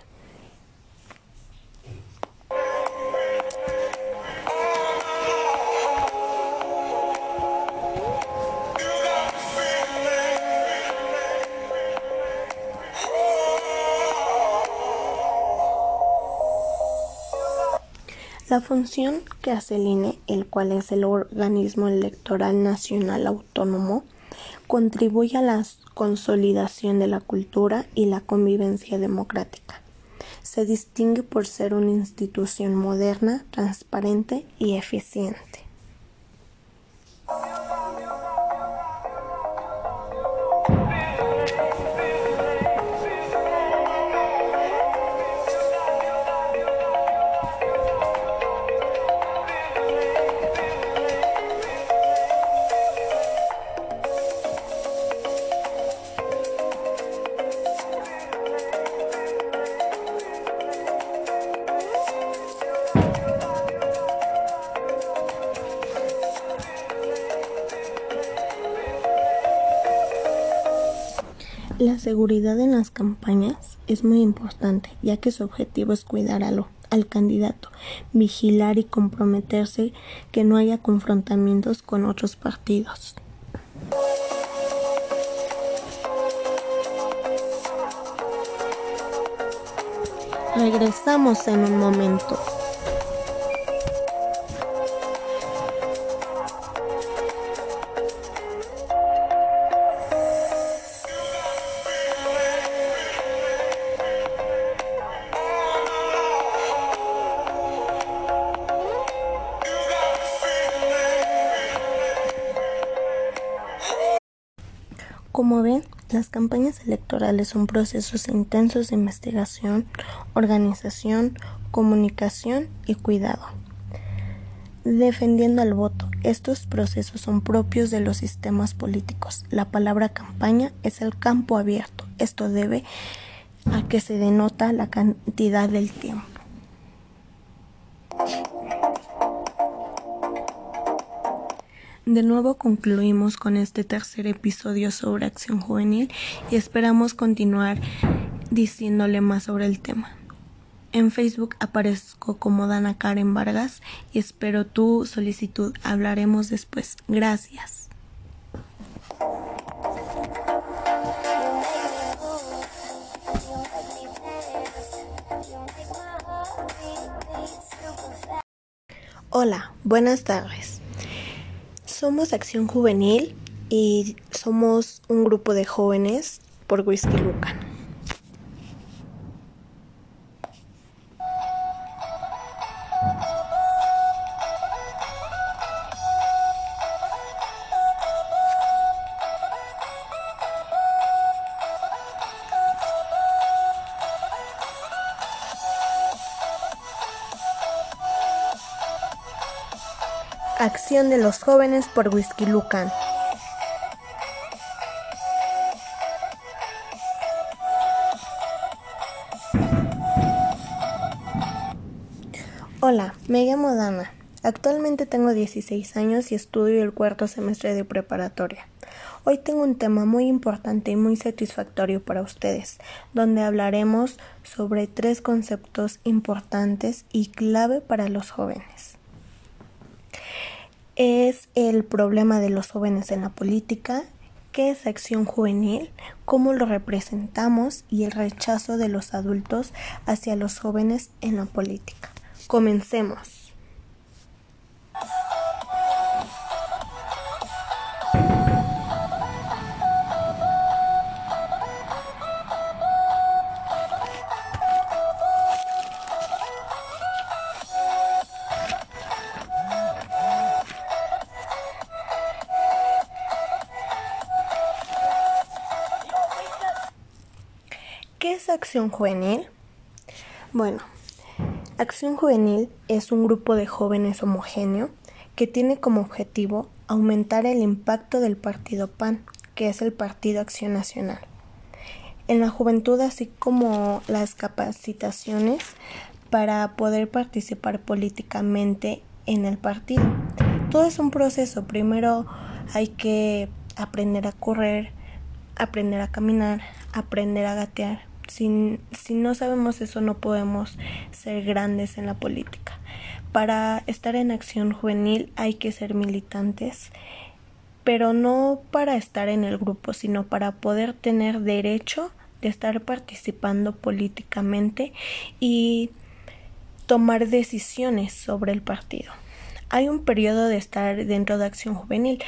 La 18.48 18.62
función 18.62 19.22
que 19.42 19.50
hace 19.50 19.78
el 19.78 19.88
INE, 19.88 20.20
el 20.28 20.46
cual 20.46 20.72
es 20.72 20.92
el 20.92 21.04
organismo 21.04 21.88
electoral 21.88 22.62
nacional 22.62 23.26
autónomo, 23.26 24.04
contribuye 24.68 25.36
a 25.36 25.42
la 25.42 25.66
consolidación 25.96 27.00
de 27.00 27.08
la 27.08 27.22
cultura 27.22 27.88
y 27.96 28.06
la 28.06 28.22
convivencia 28.22 29.00
democrática. 29.00 29.82
Se 30.44 30.64
distingue 30.64 31.24
por 31.24 31.48
ser 31.48 31.74
una 31.74 31.90
institución 31.90 32.76
moderna, 32.76 33.44
transparente 33.50 34.46
y 34.60 34.78
eficiente. 34.78 35.66
Seguridad 72.06 72.60
en 72.60 72.74
las 72.74 72.92
campañas 72.92 73.80
es 73.88 74.04
muy 74.04 74.22
importante, 74.22 74.92
ya 75.02 75.18
que 75.18 75.32
su 75.32 75.44
objetivo 75.44 75.92
es 75.92 76.06
cuidar 76.06 76.44
al 76.44 77.08
candidato, 77.08 77.70
vigilar 78.14 78.78
y 78.78 78.84
comprometerse 78.84 79.92
que 80.32 80.44
no 80.44 80.56
haya 80.56 80.78
confrontamientos 80.78 81.82
con 81.82 82.06
otros 82.06 82.36
partidos. 82.36 83.16
Regresamos 90.56 91.48
en 91.48 91.62
un 91.62 91.80
momento. 91.80 92.55
Campañas 116.36 116.82
electorales 116.86 117.48
son 117.48 117.66
procesos 117.66 118.28
intensos 118.28 118.90
de 118.90 118.96
investigación, 118.96 119.86
organización, 120.34 121.40
comunicación 121.72 122.68
y 122.86 122.96
cuidado. 122.96 123.42
Defendiendo 124.84 125.62
al 125.62 125.74
voto, 125.74 126.12
estos 126.24 126.66
procesos 126.66 127.22
son 127.22 127.40
propios 127.40 127.90
de 127.90 128.02
los 128.02 128.18
sistemas 128.18 128.74
políticos. 128.74 129.46
La 129.50 129.64
palabra 129.64 130.10
campaña 130.10 130.74
es 130.84 131.02
el 131.02 131.18
campo 131.18 131.58
abierto. 131.58 132.06
Esto 132.18 132.50
debe 132.50 132.84
a 133.72 133.88
que 133.88 134.02
se 134.02 134.18
denota 134.18 134.74
la 134.74 134.88
cantidad 134.88 135.70
del 135.70 135.90
tiempo. 135.90 136.35
De 142.16 142.24
nuevo 142.24 142.54
concluimos 142.54 143.36
con 143.36 143.58
este 143.58 143.84
tercer 143.84 144.26
episodio 144.26 144.90
sobre 144.92 145.26
acción 145.26 145.60
juvenil 145.60 146.10
y 146.50 146.56
esperamos 146.56 147.14
continuar 147.14 147.78
diciéndole 148.52 149.20
más 149.20 149.44
sobre 149.44 149.66
el 149.66 149.82
tema. 149.82 150.16
En 150.94 151.12
Facebook 151.12 151.58
aparezco 151.60 152.38
como 152.38 152.68
Dana 152.68 152.98
Karen 152.98 153.34
Vargas 153.34 153.82
y 154.14 154.20
espero 154.20 154.66
tu 154.66 155.06
solicitud. 155.06 155.76
Hablaremos 155.84 156.50
después. 156.50 156.96
Gracias. 157.10 157.90
Hola, 169.32 169.74
buenas 169.84 170.24
tardes. 170.24 170.80
Somos 172.06 172.34
Acción 172.34 172.68
Juvenil 172.68 173.34
y 173.68 174.16
somos 174.30 175.02
un 175.08 175.24
grupo 175.24 175.56
de 175.56 175.66
jóvenes 175.66 176.40
por 176.68 176.82
Whisky 176.82 177.18
Lucan. 177.18 177.65
De 201.16 201.24
los 201.24 201.42
jóvenes 201.42 201.88
por 201.88 202.14
Whisky 202.14 202.46
Lucan. 202.46 202.92
Hola, 212.82 213.14
me 213.30 213.46
llamo 213.46 213.74
Dana. 213.76 214.12
Actualmente 214.44 215.06
tengo 215.06 215.34
16 215.34 215.96
años 215.96 216.34
y 216.34 216.36
estudio 216.36 216.84
el 216.84 216.94
cuarto 216.94 217.28
semestre 217.28 217.74
de 217.74 217.86
preparatoria. 217.86 218.68
Hoy 219.24 219.38
tengo 219.38 219.64
un 219.64 219.78
tema 219.78 220.04
muy 220.04 220.28
importante 220.28 220.92
y 220.92 220.98
muy 220.98 221.16
satisfactorio 221.16 222.04
para 222.04 222.24
ustedes, 222.24 222.78
donde 223.14 223.42
hablaremos 223.42 224.18
sobre 224.44 224.88
tres 224.88 225.22
conceptos 225.22 226.00
importantes 226.04 227.06
y 227.14 227.28
clave 227.28 227.80
para 227.80 228.10
los 228.10 228.32
jóvenes 228.32 228.95
es 230.96 231.50
el 231.56 231.84
problema 231.84 232.40
de 232.40 232.50
los 232.50 232.72
jóvenes 232.72 233.12
en 233.12 233.22
la 233.22 233.30
política, 233.30 234.04
qué 234.52 234.72
es 234.72 234.88
acción 234.88 235.26
juvenil, 235.26 235.92
cómo 236.24 236.54
lo 236.54 236.66
representamos 236.66 237.84
y 237.90 238.06
el 238.06 238.12
rechazo 238.12 238.78
de 238.78 238.88
los 238.88 239.14
adultos 239.14 239.74
hacia 240.06 240.36
los 240.36 240.60
jóvenes 240.60 241.10
en 241.22 241.36
la 241.36 241.46
política. 241.46 242.12
Comencemos. 242.48 243.45
Acción 268.76 268.90
Juvenil? 268.90 269.48
Bueno, 270.52 270.80
Acción 271.78 272.18
Juvenil 272.18 272.68
es 272.90 273.14
un 273.14 273.24
grupo 273.24 273.56
de 273.56 273.66
jóvenes 273.66 274.22
homogéneo 274.22 274.90
que 275.38 275.48
tiene 275.48 275.80
como 275.80 276.02
objetivo 276.02 276.68
aumentar 276.88 277.46
el 277.46 277.60
impacto 277.60 278.20
del 278.20 278.36
partido 278.36 278.90
PAN, 278.90 279.24
que 279.56 279.70
es 279.70 279.82
el 279.82 279.94
Partido 279.94 280.42
Acción 280.42 280.74
Nacional, 280.74 281.20
en 282.28 282.42
la 282.42 282.50
juventud, 282.50 283.00
así 283.00 283.32
como 283.40 284.02
las 284.10 284.36
capacitaciones 284.36 285.64
para 286.30 286.76
poder 286.76 287.10
participar 287.10 287.80
políticamente 287.80 289.04
en 289.26 289.46
el 289.46 289.58
partido. 289.58 290.04
Todo 290.70 290.84
es 290.84 291.00
un 291.00 291.12
proceso. 291.12 291.64
Primero 291.64 292.26
hay 292.74 292.90
que 292.90 293.48
aprender 293.78 294.28
a 294.28 294.34
correr, 294.34 294.92
aprender 295.56 296.02
a 296.02 296.12
caminar, 296.12 296.60
aprender 296.92 297.46
a 297.46 297.56
gatear, 297.56 298.02
si, 298.28 298.80
si 298.92 299.14
no 299.14 299.36
sabemos 299.36 299.82
eso 299.82 300.02
no 300.02 300.18
podemos 300.18 300.78
ser 301.12 301.44
grandes 301.44 301.98
en 301.98 302.06
la 302.06 302.16
política. 302.16 302.80
Para 303.32 303.84
estar 303.88 304.16
en 304.16 304.32
acción 304.32 304.72
juvenil 304.72 305.32
hay 305.36 305.56
que 305.56 305.72
ser 305.72 305.94
militantes, 305.94 306.92
pero 307.84 308.14
no 308.14 308.62
para 308.72 308.96
estar 308.96 309.30
en 309.30 309.44
el 309.44 309.58
grupo, 309.58 309.94
sino 309.94 310.24
para 310.24 310.54
poder 310.54 310.94
tener 310.94 311.42
derecho 311.42 312.12
de 312.42 312.48
estar 312.48 312.82
participando 312.82 313.76
políticamente 313.76 314.94
y 315.40 315.92
tomar 316.86 317.28
decisiones 317.28 318.14
sobre 318.14 318.52
el 318.52 318.62
partido. 318.62 319.12
Hay 319.70 319.90
un 319.90 320.06
periodo 320.06 320.48
de 320.48 320.58
estar 320.58 321.06
dentro 321.06 321.38
de 321.38 321.46
acción 321.46 321.76
juvenil 321.76 322.24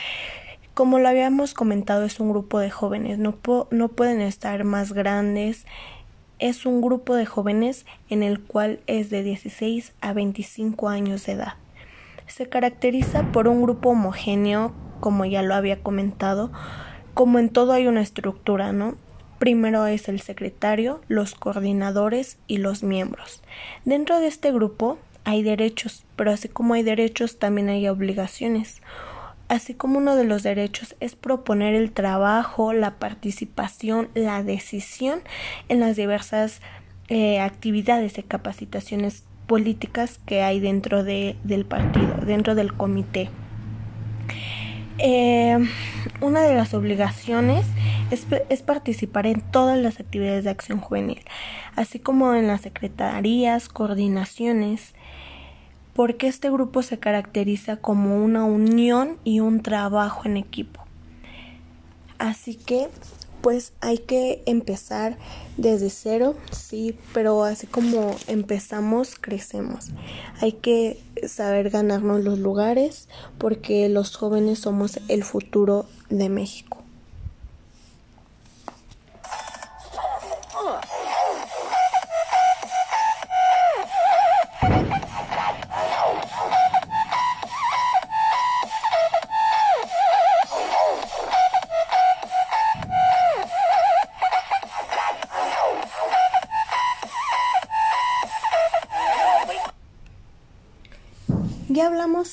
como 0.77 0.99
lo 0.99 1.09
habíamos 1.09 1.55
comentado, 1.55 2.03
es 2.03 2.19
un 2.19 2.29
grupo 2.29 2.59
de 2.59 2.69
jóvenes, 2.69 3.17
no, 3.17 3.39
no 3.71 3.87
pueden 3.87 4.21
estar 4.21 4.63
más 4.63 4.93
grandes. 4.93 5.65
Es 6.37 6.67
un 6.67 6.81
grupo 6.81 7.15
de 7.15 7.25
jóvenes 7.25 7.87
en 8.11 8.21
el 8.21 8.39
cual 8.39 8.79
es 8.85 9.09
de 9.09 9.23
16 9.23 9.93
a 10.01 10.13
25 10.13 10.87
años 10.87 11.25
de 11.25 11.31
edad. 11.31 11.53
Se 12.27 12.47
caracteriza 12.47 13.31
por 13.31 13.47
un 13.47 13.63
grupo 13.63 13.89
homogéneo, 13.89 14.71
como 14.99 15.25
ya 15.25 15.41
lo 15.41 15.55
había 15.55 15.81
comentado, 15.81 16.51
como 17.15 17.39
en 17.39 17.49
todo 17.49 17.73
hay 17.73 17.87
una 17.87 18.01
estructura, 18.01 18.71
¿no? 18.71 18.97
Primero 19.39 19.87
es 19.87 20.07
el 20.07 20.21
secretario, 20.21 21.01
los 21.07 21.33
coordinadores 21.33 22.37
y 22.45 22.57
los 22.57 22.83
miembros. 22.83 23.41
Dentro 23.83 24.19
de 24.19 24.27
este 24.27 24.51
grupo 24.51 24.99
hay 25.23 25.41
derechos, 25.41 26.05
pero 26.15 26.29
así 26.29 26.49
como 26.49 26.75
hay 26.75 26.83
derechos 26.83 27.39
también 27.39 27.69
hay 27.69 27.87
obligaciones 27.87 28.79
así 29.47 29.73
como 29.73 29.97
uno 29.97 30.15
de 30.15 30.25
los 30.25 30.43
derechos 30.43 30.95
es 30.99 31.15
proponer 31.15 31.73
el 31.73 31.91
trabajo, 31.91 32.73
la 32.73 32.95
participación, 32.95 34.09
la 34.13 34.43
decisión 34.43 35.19
en 35.69 35.79
las 35.79 35.95
diversas 35.95 36.61
eh, 37.09 37.39
actividades 37.39 38.13
de 38.15 38.23
capacitaciones 38.23 39.23
políticas 39.47 40.19
que 40.25 40.43
hay 40.43 40.59
dentro 40.59 41.03
de, 41.03 41.37
del 41.43 41.65
partido, 41.65 42.15
dentro 42.25 42.53
del 42.53 42.73
comité. 42.73 43.29
Eh, 44.99 45.57
una 46.21 46.41
de 46.41 46.55
las 46.55 46.73
obligaciones 46.73 47.65
es, 48.11 48.25
es, 48.49 48.61
participar 48.63 49.27
en 49.27 49.41
todas 49.41 49.77
las 49.77 49.99
actividades 49.99 50.43
de 50.43 50.49
acción 50.49 50.79
juvenil, 50.79 51.21
así 51.75 51.99
como 51.99 52.33
en 52.33 52.47
las 52.47 52.61
secretarías, 52.61 53.69
coordinaciones, 53.69 54.95
porque 55.97 56.27
este 56.27 56.51
grupo 56.51 56.83
se 56.83 56.99
caracteriza 56.99 57.77
como 57.77 58.23
una 58.23 58.45
unión 58.45 59.17
y 59.23 59.39
un 59.39 59.63
trabajo 59.63 60.21
en 60.25 60.37
equipo. 60.37 60.85
Así 62.19 62.53
que 62.53 62.87
pues 63.41 63.73
hay 63.81 63.97
que 63.97 64.43
empezar 64.45 65.17
desde 65.57 65.89
cero, 65.89 66.35
sí, 66.51 66.95
pero 67.15 67.43
así 67.43 67.65
como 67.65 68.15
empezamos, 68.27 69.15
crecemos. 69.19 69.87
Hay 70.39 70.51
que 70.51 71.01
saber 71.27 71.71
ganarnos 71.71 72.23
los 72.23 72.37
lugares 72.37 73.09
porque 73.39 73.89
los 73.89 74.15
jóvenes 74.15 74.59
somos 74.59 74.99
el 75.07 75.23
futuro 75.23 75.87
de 76.09 76.29
México. 76.29 76.83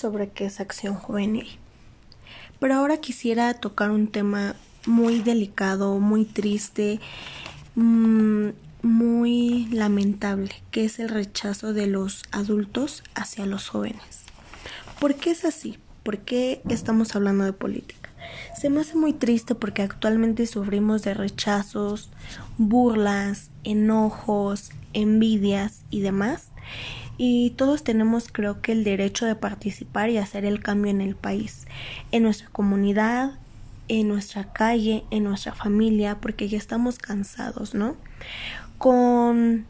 Sobre 0.04 0.28
qué 0.28 0.44
es 0.44 0.60
acción 0.60 0.96
juvenil, 0.96 1.48
pero 2.60 2.74
ahora 2.74 2.98
quisiera 2.98 3.54
tocar 3.54 3.90
un 3.90 4.06
tema 4.06 4.54
muy 4.84 5.20
delicado, 5.20 5.98
muy 5.98 6.26
triste, 6.26 7.00
mm, 7.74 8.48
muy 8.82 9.66
lamentable, 9.70 10.50
que 10.70 10.84
es 10.84 10.98
el 10.98 11.08
rechazo 11.08 11.72
de 11.72 11.86
los 11.86 12.22
adultos 12.32 13.02
hacia 13.14 13.46
los 13.46 13.70
jóvenes. 13.70 14.24
¿Por 15.00 15.14
qué 15.14 15.30
es 15.30 15.46
así? 15.46 15.78
¿Por 16.02 16.18
qué 16.18 16.60
estamos 16.68 17.16
hablando 17.16 17.44
de 17.44 17.54
política? 17.54 18.10
Se 18.60 18.68
me 18.68 18.82
hace 18.82 18.96
muy 18.96 19.14
triste 19.14 19.54
porque 19.54 19.80
actualmente 19.80 20.44
sufrimos 20.46 21.00
de 21.00 21.14
rechazos, 21.14 22.10
burlas, 22.58 23.48
enojos, 23.64 24.68
envidias 24.92 25.80
y 25.88 26.02
demás 26.02 26.48
y 27.16 27.50
todos 27.50 27.84
tenemos 27.84 28.28
creo 28.30 28.60
que 28.60 28.72
el 28.72 28.84
derecho 28.84 29.26
de 29.26 29.36
participar 29.36 30.10
y 30.10 30.18
hacer 30.18 30.44
el 30.44 30.60
cambio 30.60 30.90
en 30.90 31.00
el 31.00 31.14
país, 31.14 31.66
en 32.12 32.22
nuestra 32.24 32.48
comunidad, 32.48 33.38
en 33.88 34.08
nuestra 34.08 34.52
calle, 34.52 35.04
en 35.10 35.24
nuestra 35.24 35.52
familia, 35.52 36.18
porque 36.20 36.48
ya 36.48 36.58
estamos 36.58 36.98
cansados, 36.98 37.74
¿no? 37.74 37.96
Con 38.78 39.66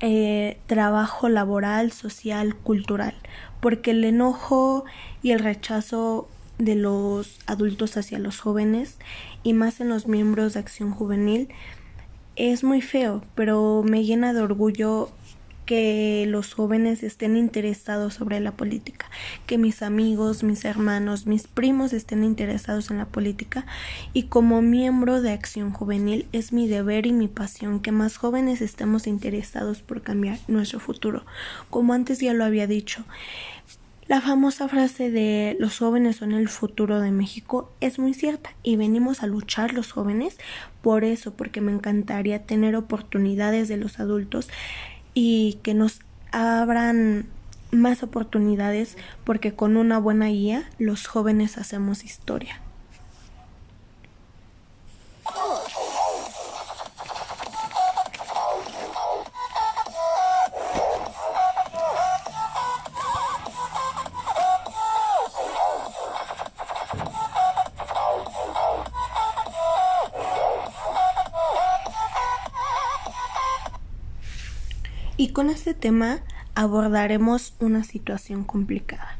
eh, 0.00 0.58
trabajo 0.66 1.28
laboral, 1.28 1.92
social, 1.92 2.56
cultural, 2.56 3.14
porque 3.60 3.92
el 3.92 4.04
enojo 4.04 4.84
y 5.22 5.30
el 5.30 5.38
rechazo 5.38 6.28
de 6.58 6.74
los 6.74 7.38
adultos 7.46 7.96
hacia 7.96 8.18
los 8.18 8.40
jóvenes 8.40 8.98
y 9.42 9.52
más 9.52 9.80
en 9.80 9.88
los 9.88 10.06
miembros 10.06 10.54
de 10.54 10.60
acción 10.60 10.92
juvenil 10.92 11.48
es 12.36 12.64
muy 12.64 12.80
feo, 12.80 13.22
pero 13.34 13.82
me 13.84 14.04
llena 14.04 14.32
de 14.32 14.40
orgullo 14.40 15.10
que 15.66 16.24
los 16.28 16.54
jóvenes 16.54 17.02
estén 17.02 17.36
interesados 17.36 18.14
sobre 18.14 18.40
la 18.40 18.52
política, 18.52 19.06
que 19.46 19.58
mis 19.58 19.82
amigos, 19.82 20.42
mis 20.42 20.64
hermanos, 20.64 21.26
mis 21.26 21.46
primos 21.46 21.92
estén 21.92 22.24
interesados 22.24 22.90
en 22.90 22.98
la 22.98 23.06
política 23.06 23.66
y 24.12 24.24
como 24.24 24.62
miembro 24.62 25.22
de 25.22 25.32
Acción 25.32 25.72
Juvenil 25.72 26.26
es 26.32 26.52
mi 26.52 26.68
deber 26.68 27.06
y 27.06 27.12
mi 27.12 27.28
pasión 27.28 27.80
que 27.80 27.92
más 27.92 28.16
jóvenes 28.16 28.60
estemos 28.60 29.06
interesados 29.06 29.82
por 29.82 30.02
cambiar 30.02 30.38
nuestro 30.48 30.80
futuro. 30.80 31.24
Como 31.70 31.92
antes 31.92 32.18
ya 32.18 32.34
lo 32.34 32.44
había 32.44 32.66
dicho, 32.66 33.04
la 34.08 34.20
famosa 34.20 34.68
frase 34.68 35.10
de 35.10 35.56
los 35.60 35.78
jóvenes 35.78 36.16
son 36.16 36.32
el 36.32 36.48
futuro 36.48 37.00
de 37.00 37.12
México 37.12 37.72
es 37.80 38.00
muy 38.00 38.14
cierta 38.14 38.50
y 38.64 38.76
venimos 38.76 39.22
a 39.22 39.28
luchar 39.28 39.72
los 39.72 39.92
jóvenes 39.92 40.38
por 40.82 41.04
eso, 41.04 41.34
porque 41.34 41.60
me 41.60 41.70
encantaría 41.70 42.42
tener 42.42 42.74
oportunidades 42.74 43.68
de 43.68 43.76
los 43.76 44.00
adultos 44.00 44.48
y 45.14 45.54
que 45.62 45.74
nos 45.74 46.00
abran 46.30 47.26
más 47.70 48.02
oportunidades 48.02 48.96
porque 49.24 49.54
con 49.54 49.76
una 49.76 49.98
buena 49.98 50.26
guía 50.26 50.68
los 50.78 51.06
jóvenes 51.06 51.58
hacemos 51.58 52.04
historia. 52.04 52.60
Con 75.32 75.50
este 75.50 75.74
tema 75.74 76.20
abordaremos 76.54 77.54
una 77.60 77.84
situación 77.84 78.44
complicada, 78.44 79.18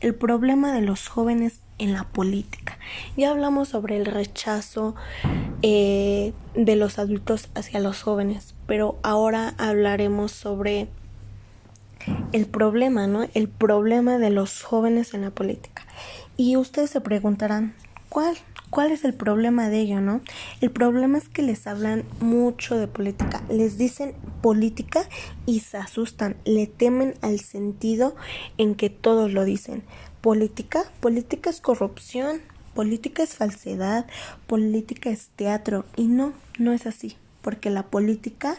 el 0.00 0.14
problema 0.14 0.72
de 0.72 0.82
los 0.82 1.08
jóvenes 1.08 1.60
en 1.78 1.92
la 1.92 2.04
política. 2.04 2.78
Ya 3.16 3.30
hablamos 3.30 3.68
sobre 3.68 3.96
el 3.96 4.06
rechazo 4.06 4.94
eh, 5.62 6.32
de 6.54 6.76
los 6.76 6.98
adultos 6.98 7.48
hacia 7.54 7.80
los 7.80 8.02
jóvenes, 8.02 8.54
pero 8.66 8.98
ahora 9.02 9.54
hablaremos 9.58 10.32
sobre 10.32 10.88
el 12.32 12.46
problema, 12.46 13.06
¿no? 13.06 13.26
El 13.34 13.48
problema 13.48 14.18
de 14.18 14.30
los 14.30 14.62
jóvenes 14.62 15.14
en 15.14 15.22
la 15.22 15.30
política. 15.30 15.84
Y 16.36 16.56
ustedes 16.56 16.90
se 16.90 17.00
preguntarán, 17.00 17.74
¿cuál? 18.08 18.36
¿Cuál 18.70 18.90
es 18.90 19.04
el 19.04 19.12
problema 19.12 19.68
de 19.68 19.80
ello, 19.80 20.00
no? 20.00 20.22
El 20.60 20.70
problema 20.70 21.18
es 21.18 21.28
que 21.28 21.42
les 21.42 21.66
hablan 21.66 22.04
mucho 22.20 22.76
de 22.76 22.88
política, 22.88 23.42
les 23.50 23.76
dicen 23.76 24.14
política 24.42 25.08
y 25.46 25.60
se 25.60 25.78
asustan, 25.78 26.36
le 26.44 26.66
temen 26.66 27.14
al 27.22 27.40
sentido 27.40 28.14
en 28.58 28.74
que 28.74 28.90
todos 28.90 29.32
lo 29.32 29.44
dicen. 29.44 29.82
Política, 30.20 30.84
política 31.00 31.50
es 31.50 31.60
corrupción, 31.60 32.42
política 32.74 33.22
es 33.22 33.34
falsedad, 33.34 34.06
política 34.46 35.10
es 35.10 35.30
teatro 35.36 35.84
y 35.96 36.06
no, 36.06 36.32
no 36.58 36.72
es 36.72 36.86
así, 36.86 37.16
porque 37.40 37.70
la 37.70 37.84
política 37.84 38.58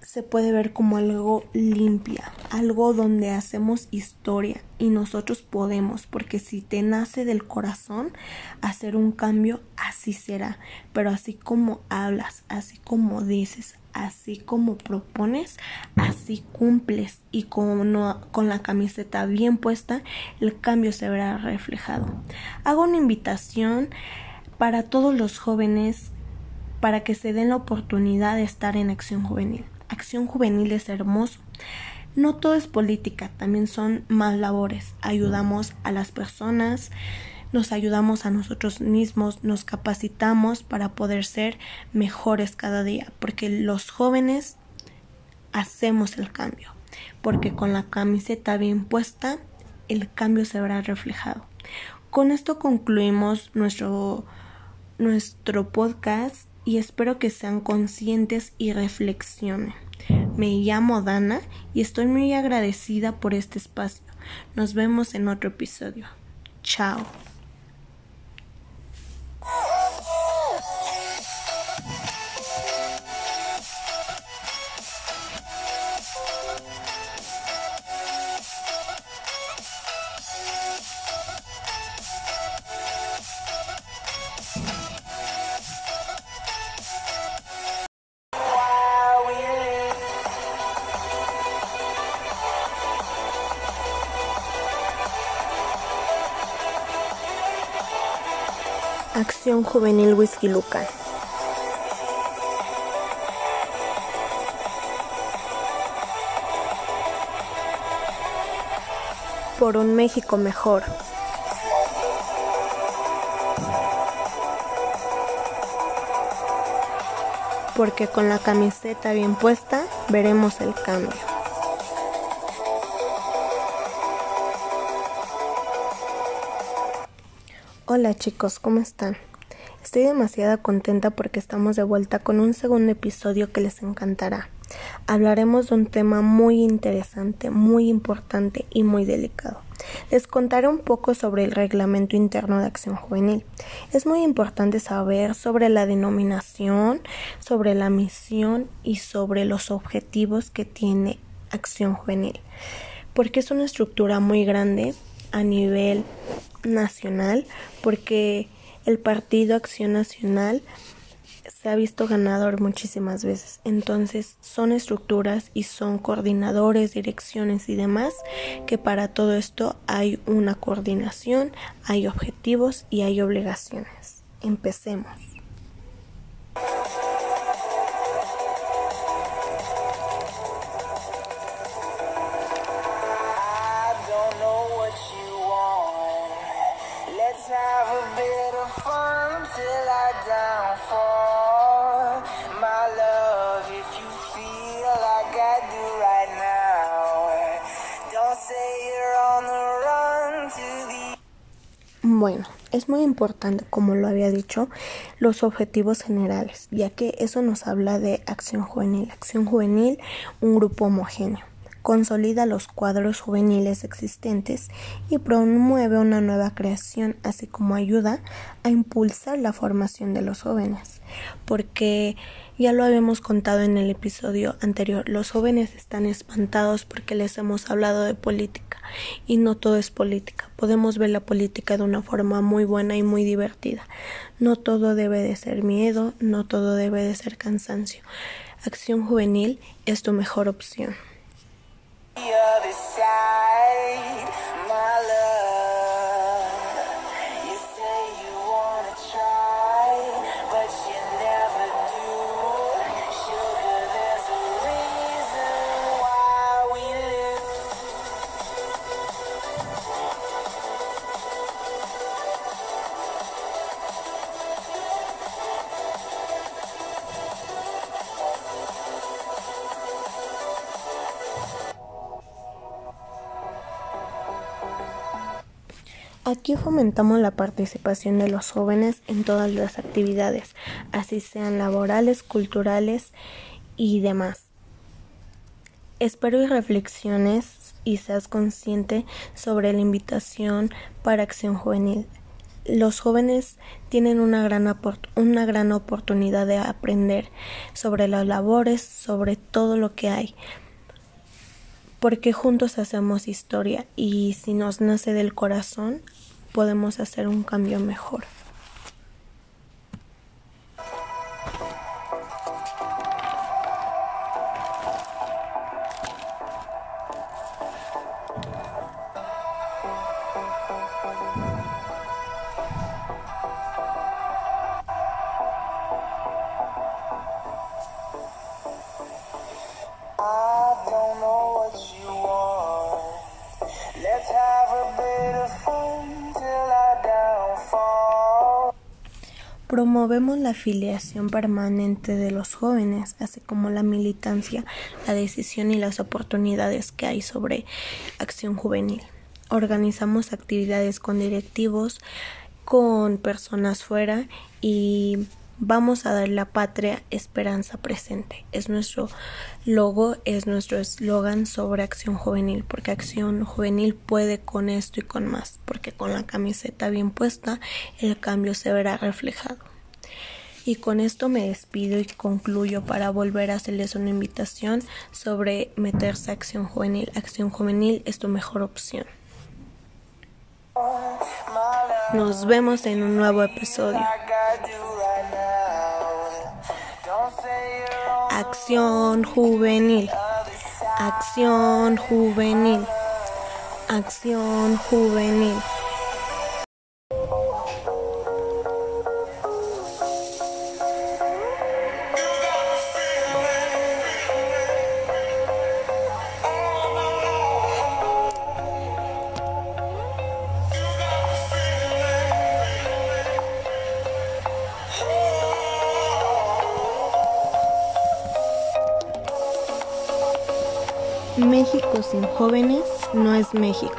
se 0.00 0.22
puede 0.22 0.52
ver 0.52 0.72
como 0.72 0.96
algo 0.96 1.44
limpia, 1.52 2.32
algo 2.50 2.92
donde 2.92 3.30
hacemos 3.30 3.88
historia 3.90 4.60
y 4.78 4.90
nosotros 4.90 5.42
podemos, 5.42 6.06
porque 6.06 6.38
si 6.38 6.60
te 6.60 6.82
nace 6.82 7.24
del 7.24 7.46
corazón 7.46 8.12
hacer 8.60 8.96
un 8.96 9.12
cambio, 9.12 9.60
así 9.76 10.12
será, 10.12 10.58
pero 10.92 11.10
así 11.10 11.34
como 11.34 11.80
hablas, 11.88 12.44
así 12.48 12.78
como 12.78 13.22
dices, 13.22 13.76
así 13.92 14.38
como 14.38 14.76
propones, 14.76 15.58
así 15.96 16.44
cumples 16.52 17.20
y 17.30 17.44
con, 17.44 17.96
con 18.30 18.48
la 18.48 18.60
camiseta 18.60 19.26
bien 19.26 19.56
puesta, 19.56 20.02
el 20.40 20.58
cambio 20.60 20.92
se 20.92 21.08
verá 21.08 21.38
reflejado. 21.38 22.06
Hago 22.64 22.82
una 22.82 22.96
invitación 22.96 23.88
para 24.58 24.84
todos 24.84 25.14
los 25.14 25.38
jóvenes 25.38 26.10
para 26.80 27.04
que 27.04 27.14
se 27.14 27.32
den 27.32 27.50
la 27.50 27.56
oportunidad 27.56 28.36
de 28.36 28.42
estar 28.42 28.76
en 28.76 28.90
acción 28.90 29.22
juvenil. 29.22 29.64
Acción 29.92 30.26
Juvenil 30.26 30.72
es 30.72 30.88
hermoso. 30.88 31.38
No 32.16 32.36
todo 32.36 32.54
es 32.54 32.66
política, 32.66 33.30
también 33.36 33.66
son 33.66 34.04
más 34.08 34.38
labores. 34.38 34.94
Ayudamos 35.02 35.74
a 35.82 35.92
las 35.92 36.12
personas, 36.12 36.90
nos 37.52 37.72
ayudamos 37.72 38.26
a 38.26 38.30
nosotros 38.30 38.80
mismos, 38.80 39.44
nos 39.44 39.64
capacitamos 39.64 40.62
para 40.62 40.90
poder 40.90 41.24
ser 41.24 41.58
mejores 41.92 42.56
cada 42.56 42.82
día, 42.82 43.12
porque 43.18 43.48
los 43.48 43.90
jóvenes 43.90 44.56
hacemos 45.52 46.18
el 46.18 46.32
cambio, 46.32 46.70
porque 47.20 47.54
con 47.54 47.72
la 47.72 47.84
camiseta 47.84 48.56
bien 48.56 48.84
puesta, 48.84 49.38
el 49.88 50.10
cambio 50.12 50.44
se 50.44 50.60
verá 50.60 50.80
reflejado. 50.80 51.44
Con 52.10 52.30
esto 52.30 52.58
concluimos 52.58 53.50
nuestro, 53.54 54.24
nuestro 54.98 55.70
podcast 55.70 56.46
y 56.64 56.78
espero 56.78 57.18
que 57.18 57.30
sean 57.30 57.60
conscientes 57.60 58.52
y 58.58 58.72
reflexionen. 58.72 59.74
Me 60.36 60.48
llamo 60.48 61.02
Dana 61.02 61.40
y 61.74 61.80
estoy 61.80 62.06
muy 62.06 62.32
agradecida 62.32 63.20
por 63.20 63.34
este 63.34 63.58
espacio. 63.58 64.04
Nos 64.54 64.74
vemos 64.74 65.14
en 65.14 65.28
otro 65.28 65.50
episodio. 65.50 66.06
Chao. 66.62 67.06
Juvenil 99.44 100.14
Whisky 100.14 100.46
Lucan. 100.46 100.86
Por 109.58 109.76
un 109.76 109.96
México 109.96 110.36
mejor. 110.36 110.84
Porque 117.76 118.06
con 118.06 118.28
la 118.28 118.38
camiseta 118.38 119.12
bien 119.12 119.34
puesta 119.34 119.82
veremos 120.08 120.60
el 120.60 120.72
cambio. 120.72 121.10
Hola 127.86 128.14
chicos, 128.14 128.60
¿cómo 128.60 128.80
están? 128.80 129.16
Estoy 129.92 130.04
demasiado 130.04 130.56
contenta 130.62 131.10
porque 131.10 131.38
estamos 131.38 131.76
de 131.76 131.82
vuelta 131.82 132.18
con 132.18 132.40
un 132.40 132.54
segundo 132.54 132.90
episodio 132.92 133.52
que 133.52 133.60
les 133.60 133.82
encantará. 133.82 134.48
Hablaremos 135.06 135.68
de 135.68 135.74
un 135.74 135.84
tema 135.84 136.22
muy 136.22 136.62
interesante, 136.62 137.50
muy 137.50 137.90
importante 137.90 138.64
y 138.70 138.84
muy 138.84 139.04
delicado. 139.04 139.60
Les 140.10 140.26
contaré 140.26 140.66
un 140.66 140.78
poco 140.78 141.12
sobre 141.12 141.44
el 141.44 141.50
reglamento 141.50 142.16
interno 142.16 142.58
de 142.58 142.64
acción 142.64 142.96
juvenil. 142.96 143.44
Es 143.92 144.06
muy 144.06 144.22
importante 144.22 144.80
saber 144.80 145.34
sobre 145.34 145.68
la 145.68 145.84
denominación, 145.84 147.02
sobre 147.38 147.74
la 147.74 147.90
misión 147.90 148.68
y 148.82 148.96
sobre 148.96 149.44
los 149.44 149.70
objetivos 149.70 150.48
que 150.48 150.64
tiene 150.64 151.18
acción 151.50 151.92
juvenil, 151.92 152.40
porque 153.12 153.40
es 153.40 153.50
una 153.50 153.66
estructura 153.66 154.20
muy 154.20 154.46
grande 154.46 154.94
a 155.32 155.42
nivel 155.42 156.02
nacional 156.64 157.44
porque 157.82 158.48
el 158.86 158.98
Partido 158.98 159.56
Acción 159.56 159.92
Nacional 159.92 160.62
se 161.62 161.68
ha 161.68 161.76
visto 161.76 162.06
ganador 162.06 162.60
muchísimas 162.60 163.24
veces. 163.24 163.60
Entonces 163.64 164.36
son 164.40 164.72
estructuras 164.72 165.50
y 165.54 165.64
son 165.64 165.98
coordinadores, 165.98 166.94
direcciones 166.94 167.68
y 167.68 167.76
demás 167.76 168.14
que 168.66 168.78
para 168.78 169.08
todo 169.08 169.34
esto 169.34 169.76
hay 169.86 170.18
una 170.26 170.54
coordinación, 170.54 171.52
hay 171.84 172.06
objetivos 172.06 172.86
y 172.90 173.02
hay 173.02 173.20
obligaciones. 173.20 174.22
Empecemos. 174.40 175.31
Bueno, 202.22 202.44
es 202.70 202.88
muy 202.88 203.02
importante, 203.02 203.64
como 203.68 203.96
lo 203.96 204.06
había 204.06 204.30
dicho, 204.30 204.68
los 205.18 205.42
objetivos 205.42 206.02
generales, 206.02 206.68
ya 206.70 206.88
que 206.88 207.16
eso 207.18 207.42
nos 207.42 207.66
habla 207.66 207.98
de 207.98 208.22
acción 208.26 208.62
juvenil. 208.62 209.10
Acción 209.10 209.44
juvenil, 209.44 209.98
un 210.40 210.54
grupo 210.54 210.84
homogéneo 210.84 211.44
consolida 211.82 212.46
los 212.46 212.68
cuadros 212.68 213.20
juveniles 213.20 213.84
existentes 213.84 214.68
y 215.10 215.18
promueve 215.18 215.98
una 215.98 216.20
nueva 216.20 216.54
creación, 216.54 217.16
así 217.22 217.46
como 217.46 217.74
ayuda 217.74 218.20
a 218.62 218.70
impulsar 218.70 219.38
la 219.38 219.52
formación 219.52 220.14
de 220.14 220.22
los 220.22 220.42
jóvenes. 220.42 221.02
Porque 221.44 222.16
ya 222.58 222.72
lo 222.72 222.84
habíamos 222.84 223.20
contado 223.20 223.60
en 223.62 223.76
el 223.76 223.90
episodio 223.90 224.56
anterior, 224.60 225.08
los 225.08 225.30
jóvenes 225.30 225.74
están 225.74 226.06
espantados 226.06 226.84
porque 226.84 227.14
les 227.14 227.36
hemos 227.38 227.70
hablado 227.70 228.04
de 228.04 228.14
política 228.14 228.78
y 229.26 229.36
no 229.36 229.56
todo 229.56 229.76
es 229.76 229.90
política. 229.90 230.50
Podemos 230.56 230.98
ver 230.98 231.10
la 231.10 231.20
política 231.20 231.76
de 231.76 231.82
una 231.82 232.02
forma 232.02 232.40
muy 232.40 232.64
buena 232.64 232.96
y 232.96 233.02
muy 233.02 233.24
divertida. 233.24 233.86
No 234.38 234.56
todo 234.56 234.94
debe 234.94 235.20
de 235.20 235.34
ser 235.36 235.62
miedo, 235.62 236.14
no 236.20 236.46
todo 236.46 236.76
debe 236.76 237.02
de 237.02 237.14
ser 237.14 237.36
cansancio. 237.36 238.02
Acción 238.64 239.06
juvenil 239.06 239.58
es 239.86 240.02
tu 240.02 240.12
mejor 240.12 240.48
opción. 240.48 240.94
The 242.14 242.30
other 242.30 242.72
side. 242.72 244.51
Aquí 276.42 276.56
fomentamos 276.56 277.20
la 277.20 277.30
participación 277.30 278.18
de 278.18 278.26
los 278.26 278.50
jóvenes 278.50 279.00
en 279.06 279.22
todas 279.22 279.48
las 279.52 279.78
actividades, 279.78 280.56
así 280.90 281.20
sean 281.20 281.56
laborales, 281.56 282.24
culturales 282.24 283.12
y 283.76 284.00
demás. 284.00 284.46
Espero 286.00 286.42
y 286.42 286.46
reflexiones 286.46 287.76
y 287.84 287.98
seas 287.98 288.26
consciente 288.26 289.06
sobre 289.36 289.72
la 289.72 289.78
invitación 289.78 290.70
para 291.04 291.22
Acción 291.22 291.54
Juvenil. 291.54 292.08
Los 292.64 292.98
jóvenes 292.98 293.56
tienen 293.88 294.18
una 294.18 294.42
gran, 294.42 294.76
una 295.14 295.46
gran 295.46 295.70
oportunidad 295.70 296.48
de 296.48 296.58
aprender 296.58 297.28
sobre 297.72 298.08
las 298.08 298.26
labores, 298.26 298.82
sobre 298.82 299.36
todo 299.36 299.76
lo 299.76 299.94
que 299.94 300.08
hay, 300.08 300.34
porque 302.00 302.32
juntos 302.32 302.78
hacemos 302.78 303.28
historia 303.28 303.86
y 303.94 304.32
si 304.32 304.54
nos 304.54 304.80
nace 304.80 305.12
del 305.12 305.34
corazón 305.34 306.02
podemos 306.52 307.00
hacer 307.00 307.28
un 307.28 307.42
cambio 307.42 307.80
mejor. 307.80 308.24
Promovemos 340.02 340.38
la 340.38 340.50
afiliación 340.50 341.30
permanente 341.30 342.16
de 342.16 342.32
los 342.32 342.56
jóvenes, 342.56 343.14
así 343.20 343.38
como 343.38 343.70
la 343.70 343.84
militancia, 343.84 344.64
la 345.06 345.14
decisión 345.14 345.70
y 345.70 345.76
las 345.76 346.00
oportunidades 346.00 346.90
que 346.90 347.06
hay 347.06 347.22
sobre 347.22 347.66
acción 348.18 348.56
juvenil. 348.56 349.00
Organizamos 349.48 350.32
actividades 350.32 350.98
con 350.98 351.20
directivos, 351.20 352.00
con 352.64 353.16
personas 353.16 353.84
fuera 353.84 354.26
y 354.60 355.18
Vamos 355.64 356.06
a 356.06 356.12
dar 356.12 356.28
la 356.28 356.46
patria 356.46 357.04
esperanza 357.10 357.78
presente. 357.78 358.44
Es 358.50 358.68
nuestro 358.68 359.08
logo, 359.64 360.16
es 360.24 360.48
nuestro 360.48 360.78
eslogan 360.78 361.46
sobre 361.46 361.84
Acción 361.84 362.16
Juvenil, 362.16 362.64
porque 362.64 362.90
Acción 362.90 363.44
Juvenil 363.44 363.94
puede 363.94 364.40
con 364.40 364.68
esto 364.68 364.98
y 364.98 365.04
con 365.04 365.28
más, 365.28 365.60
porque 365.64 365.92
con 365.92 366.12
la 366.12 366.24
camiseta 366.24 366.90
bien 366.90 367.12
puesta 367.12 367.60
el 368.00 368.18
cambio 368.18 368.54
se 368.54 368.72
verá 368.72 368.96
reflejado. 368.96 369.71
Y 370.64 370.76
con 370.76 371.00
esto 371.00 371.28
me 371.28 371.48
despido 371.48 371.98
y 371.98 372.04
concluyo 372.04 372.82
para 372.82 373.10
volver 373.10 373.50
a 373.50 373.56
hacerles 373.56 373.96
una 373.96 374.10
invitación 374.10 374.82
sobre 375.10 375.72
meterse 375.76 376.30
a 376.30 376.34
Acción 376.34 376.66
Juvenil. 376.66 377.10
Acción 377.16 377.50
Juvenil 377.50 378.02
es 378.04 378.18
tu 378.18 378.28
mejor 378.28 378.62
opción. 378.62 379.06
Nos 382.14 382.46
vemos 382.46 382.86
en 382.86 383.02
un 383.02 383.16
nuevo 383.16 383.42
episodio. 383.42 384.00
Acción 388.30 389.24
juvenil. 389.24 390.10
Acción 390.98 391.96
juvenil. 391.96 392.86
Acción 393.88 394.76
juvenil. 394.76 395.56
México. 423.52 423.94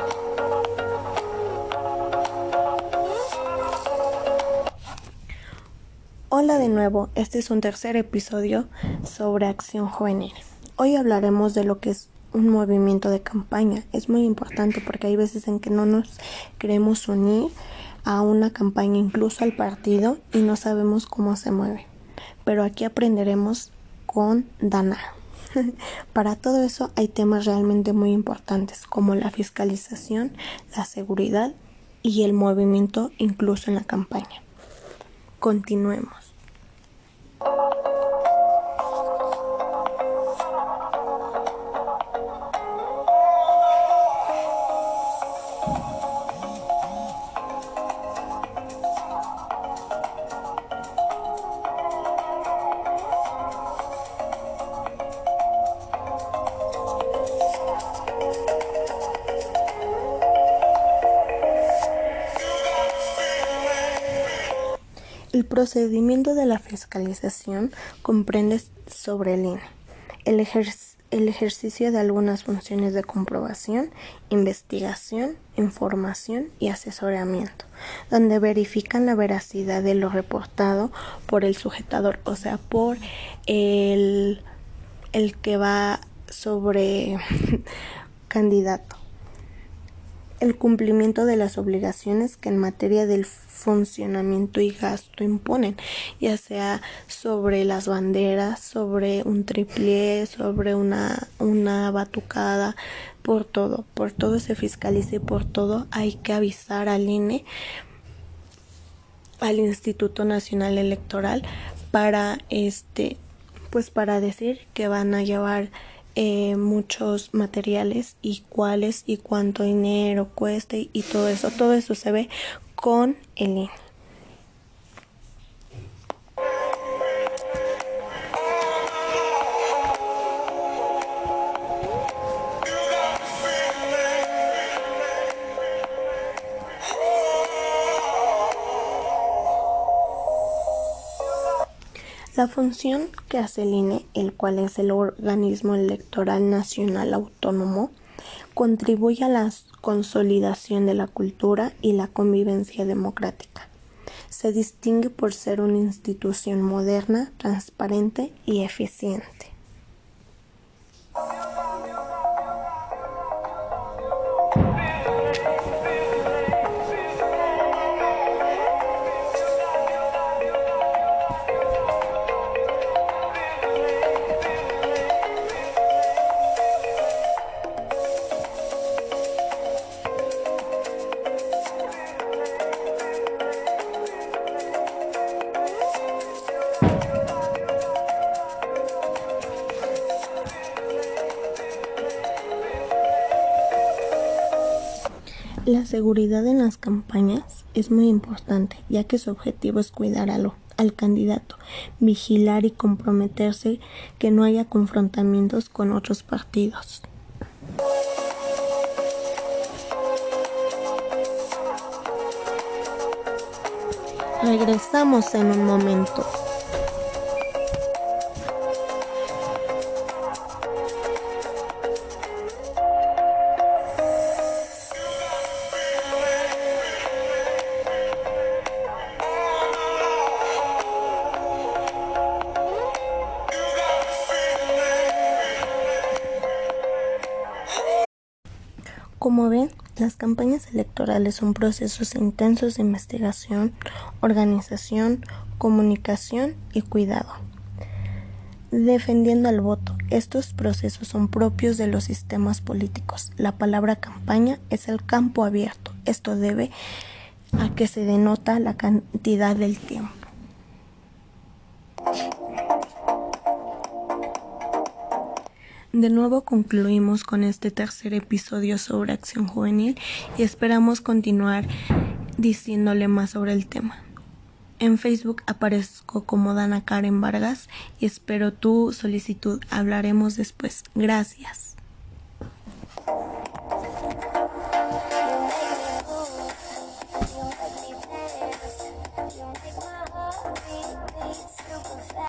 Hola 6.30 6.58
de 6.58 6.68
nuevo, 6.68 7.10
este 7.16 7.39
es 7.39 7.52
un 7.52 7.62
tercer 7.62 7.96
episodio 7.96 8.66
sobre 9.04 9.46
acción 9.46 9.88
juvenil. 9.88 10.34
Hoy 10.76 10.96
hablaremos 10.96 11.54
de 11.54 11.63
lo 11.63 11.80
que 11.80 11.92
es 11.92 12.10
un 12.34 12.50
movimiento 12.50 13.10
de 13.10 13.22
campaña. 13.22 13.84
Es 13.94 14.10
muy 14.10 14.24
importante 14.24 14.82
porque 14.82 15.08
hay 15.08 15.16
veces 15.16 15.48
en 15.48 15.60
que 15.60 15.70
no 15.70 15.86
nos 15.86 16.20
queremos 16.58 17.08
unir 17.08 17.52
a 18.04 18.22
una 18.22 18.52
campaña, 18.52 18.98
incluso 18.98 19.44
al 19.44 19.56
partido, 19.56 20.18
y 20.34 20.39
no 20.39 20.56
sabemos 20.56 21.06
cómo 21.06 21.36
se 21.36 21.52
mueve. 21.52 21.86
Pero 22.44 22.63
aquí 22.63 22.84
aprenderemos 22.84 23.72
con 24.06 24.46
Dana. 24.60 24.98
Para 26.13 26.36
todo 26.36 26.63
eso 26.63 26.92
hay 26.96 27.08
temas 27.08 27.46
realmente 27.46 27.94
muy 27.94 28.12
importantes 28.12 28.86
como 28.88 29.16
la 29.16 29.32
fiscalización, 29.32 30.34
la 30.76 30.86
seguridad 30.86 31.54
y 32.02 32.24
el 32.24 32.34
movimiento 32.34 33.12
incluso 33.18 33.70
en 33.70 33.76
la 33.76 33.84
campaña. 33.84 34.42
Continuemos. 35.39 36.22
Procedimiento 65.63 66.36
de 66.36 66.45
la 66.45 66.60
fiscalización 66.60 67.71
comprende 68.02 68.62
sobre 68.86 69.36
el 69.36 69.45
INE 69.45 69.62
el, 70.26 71.28
ejercicio 71.30 71.89
de 71.89 71.99
algunas 71.99 72.43
funciones 72.43 72.93
de 72.93 73.02
comprobación, 73.02 73.89
investigación, 74.30 75.38
información 75.56 76.49
y 76.59 76.68
asesoramiento, 76.68 77.64
donde 78.11 78.39
verifican 78.39 79.05
la 79.05 79.16
veracidad 79.16 79.82
de 79.82 79.95
lo 79.95 80.09
reportado 80.09 80.91
por 81.28 81.45
el 81.45 81.55
sujetador, 81.55 82.20
o 82.26 82.36
sea, 82.36 82.57
por 82.57 82.97
el, 83.45 84.41
el 85.14 85.38
que 85.38 85.55
va 85.55 86.01
sobre 86.28 87.18
candidato 88.28 89.03
el 90.44 90.58
cumplimiento 90.58 91.26
de 91.26 91.38
las 91.38 91.58
obligaciones 91.58 92.36
que 92.36 92.50
en 92.50 92.58
materia 92.58 93.06
del 93.08 93.26
funcionamiento 93.26 94.60
y 94.60 94.72
gasto 94.72 95.24
imponen, 95.24 95.78
ya 96.20 96.36
sea 96.36 96.82
sobre 97.08 97.64
las 97.64 97.88
banderas, 97.88 98.60
sobre 98.60 99.24
un 99.24 99.46
triple, 99.46 100.26
sobre 100.26 100.76
una, 100.76 101.30
una 101.39 101.91
batucada, 101.91 102.76
por 103.22 103.46
todo, 103.46 103.86
por 103.94 104.12
todo 104.12 104.38
se 104.39 104.56
fiscaliza 104.56 105.16
y 105.16 105.20
por 105.20 105.46
todo 105.46 105.88
hay 105.91 106.16
que 106.16 106.34
avisar 106.34 106.89
al 106.89 107.08
INE, 107.08 107.46
al 109.39 109.60
Instituto 109.60 110.26
Nacional 110.26 110.78
Electoral, 110.78 111.44
para 111.91 112.39
este, 112.50 113.16
pues 113.70 113.91
para 113.91 114.20
decir 114.20 114.60
que 114.74 114.89
van 114.89 115.14
a 115.14 115.24
llevar 115.24 115.70
eh, 116.16 116.55
muchos 116.55 117.34
materiales 117.34 118.16
y 118.22 118.43
cuáles 118.49 119.03
y 119.05 119.18
cuánto 119.18 119.64
dinero 119.64 120.30
cueste 120.36 120.89
y 120.93 121.01
todo 121.01 121.28
eso. 121.28 121.49
Todo 121.51 121.74
eso 121.74 121.95
se 121.95 122.11
ve 122.11 122.30
con 122.76 123.18
el 123.36 123.49
INE. 123.49 123.82
La 142.44 142.50
función 142.50 143.04
que 143.30 143.38
hace 143.38 143.64
el 143.64 143.70
INE, 143.70 144.06
el 144.14 144.34
cual 144.34 144.60
es 144.60 144.78
el 144.78 144.91
organismo 144.91 145.76
electoral 145.76 146.50
nacional 146.50 147.14
autónomo, 147.14 147.89
contribuye 148.54 149.24
a 149.24 149.30
la 149.30 149.50
consolidación 149.80 150.86
de 150.86 150.94
la 150.94 151.08
cultura 151.08 151.72
y 151.82 151.94
la 151.94 152.08
convivencia 152.08 152.84
democrática. 152.84 153.70
Se 154.28 154.52
distingue 154.52 155.10
por 155.10 155.34
ser 155.34 155.62
una 155.62 155.78
institución 155.78 156.62
moderna, 156.62 157.32
transparente 157.38 158.34
y 158.46 158.64
eficiente. 158.66 159.54
Seguridad 195.94 196.48
en 196.48 196.58
las 196.58 196.78
campañas 196.78 197.66
es 197.76 197.91
muy 197.91 198.10
importante, 198.10 198.78
ya 198.89 199.04
que 199.04 199.20
su 199.20 199.30
objetivo 199.30 199.80
es 199.80 199.91
cuidar 199.91 200.32
al 200.32 200.94
candidato, 200.96 201.56
vigilar 202.00 202.66
y 202.66 202.72
comprometerse 202.72 203.80
que 204.18 204.32
no 204.32 204.44
haya 204.44 204.66
confrontamientos 204.66 205.70
con 205.70 205.91
otros 205.91 206.24
partidos. 206.24 207.04
Regresamos 214.41 215.36
en 215.36 215.46
un 215.46 215.64
momento. 215.64 216.26
Como 239.34 239.49
ven, 239.49 239.71
las 239.97 240.15
campañas 240.15 240.67
electorales 240.71 241.34
son 241.34 241.55
procesos 241.55 242.13
intensos 242.13 242.75
de 242.75 242.84
investigación, 242.84 243.73
organización, 244.21 245.25
comunicación 245.57 246.53
y 246.71 246.84
cuidado. 246.84 247.34
Defendiendo 248.69 249.49
al 249.49 249.59
voto, 249.59 249.97
estos 250.11 250.53
procesos 250.53 251.07
son 251.07 251.29
propios 251.29 251.77
de 251.77 251.88
los 251.88 252.03
sistemas 252.03 252.61
políticos. 252.61 253.31
La 253.36 253.53
palabra 253.53 253.95
campaña 253.95 254.59
es 254.69 254.88
el 254.88 255.03
campo 255.03 255.43
abierto. 255.43 255.93
Esto 256.05 256.36
debe 256.36 256.69
a 257.57 257.73
que 257.73 257.88
se 257.88 258.05
denota 258.05 258.59
la 258.59 258.77
cantidad 258.77 259.55
del 259.55 259.79
tiempo. 259.79 260.22
De 266.04 266.10
nuevo 266.10 266.41
concluimos 266.41 267.24
con 267.24 267.45
este 267.45 267.72
tercer 267.72 268.14
episodio 268.14 268.78
sobre 268.78 269.14
acción 269.14 269.47
juvenil 269.47 269.97
y 270.38 270.43
esperamos 270.43 270.99
continuar 270.99 271.66
diciéndole 272.38 273.08
más 273.08 273.30
sobre 273.30 273.54
el 273.54 273.68
tema. 273.68 274.04
En 274.80 274.97
Facebook 274.97 275.43
aparezco 275.47 276.26
como 276.26 276.56
Dana 276.56 276.84
Karen 276.84 277.22
Vargas 277.22 277.70
y 278.01 278.06
espero 278.06 278.51
tu 278.51 278.91
solicitud. 278.91 279.64
Hablaremos 279.70 280.36
después. 280.36 280.84
Gracias. 280.93 281.72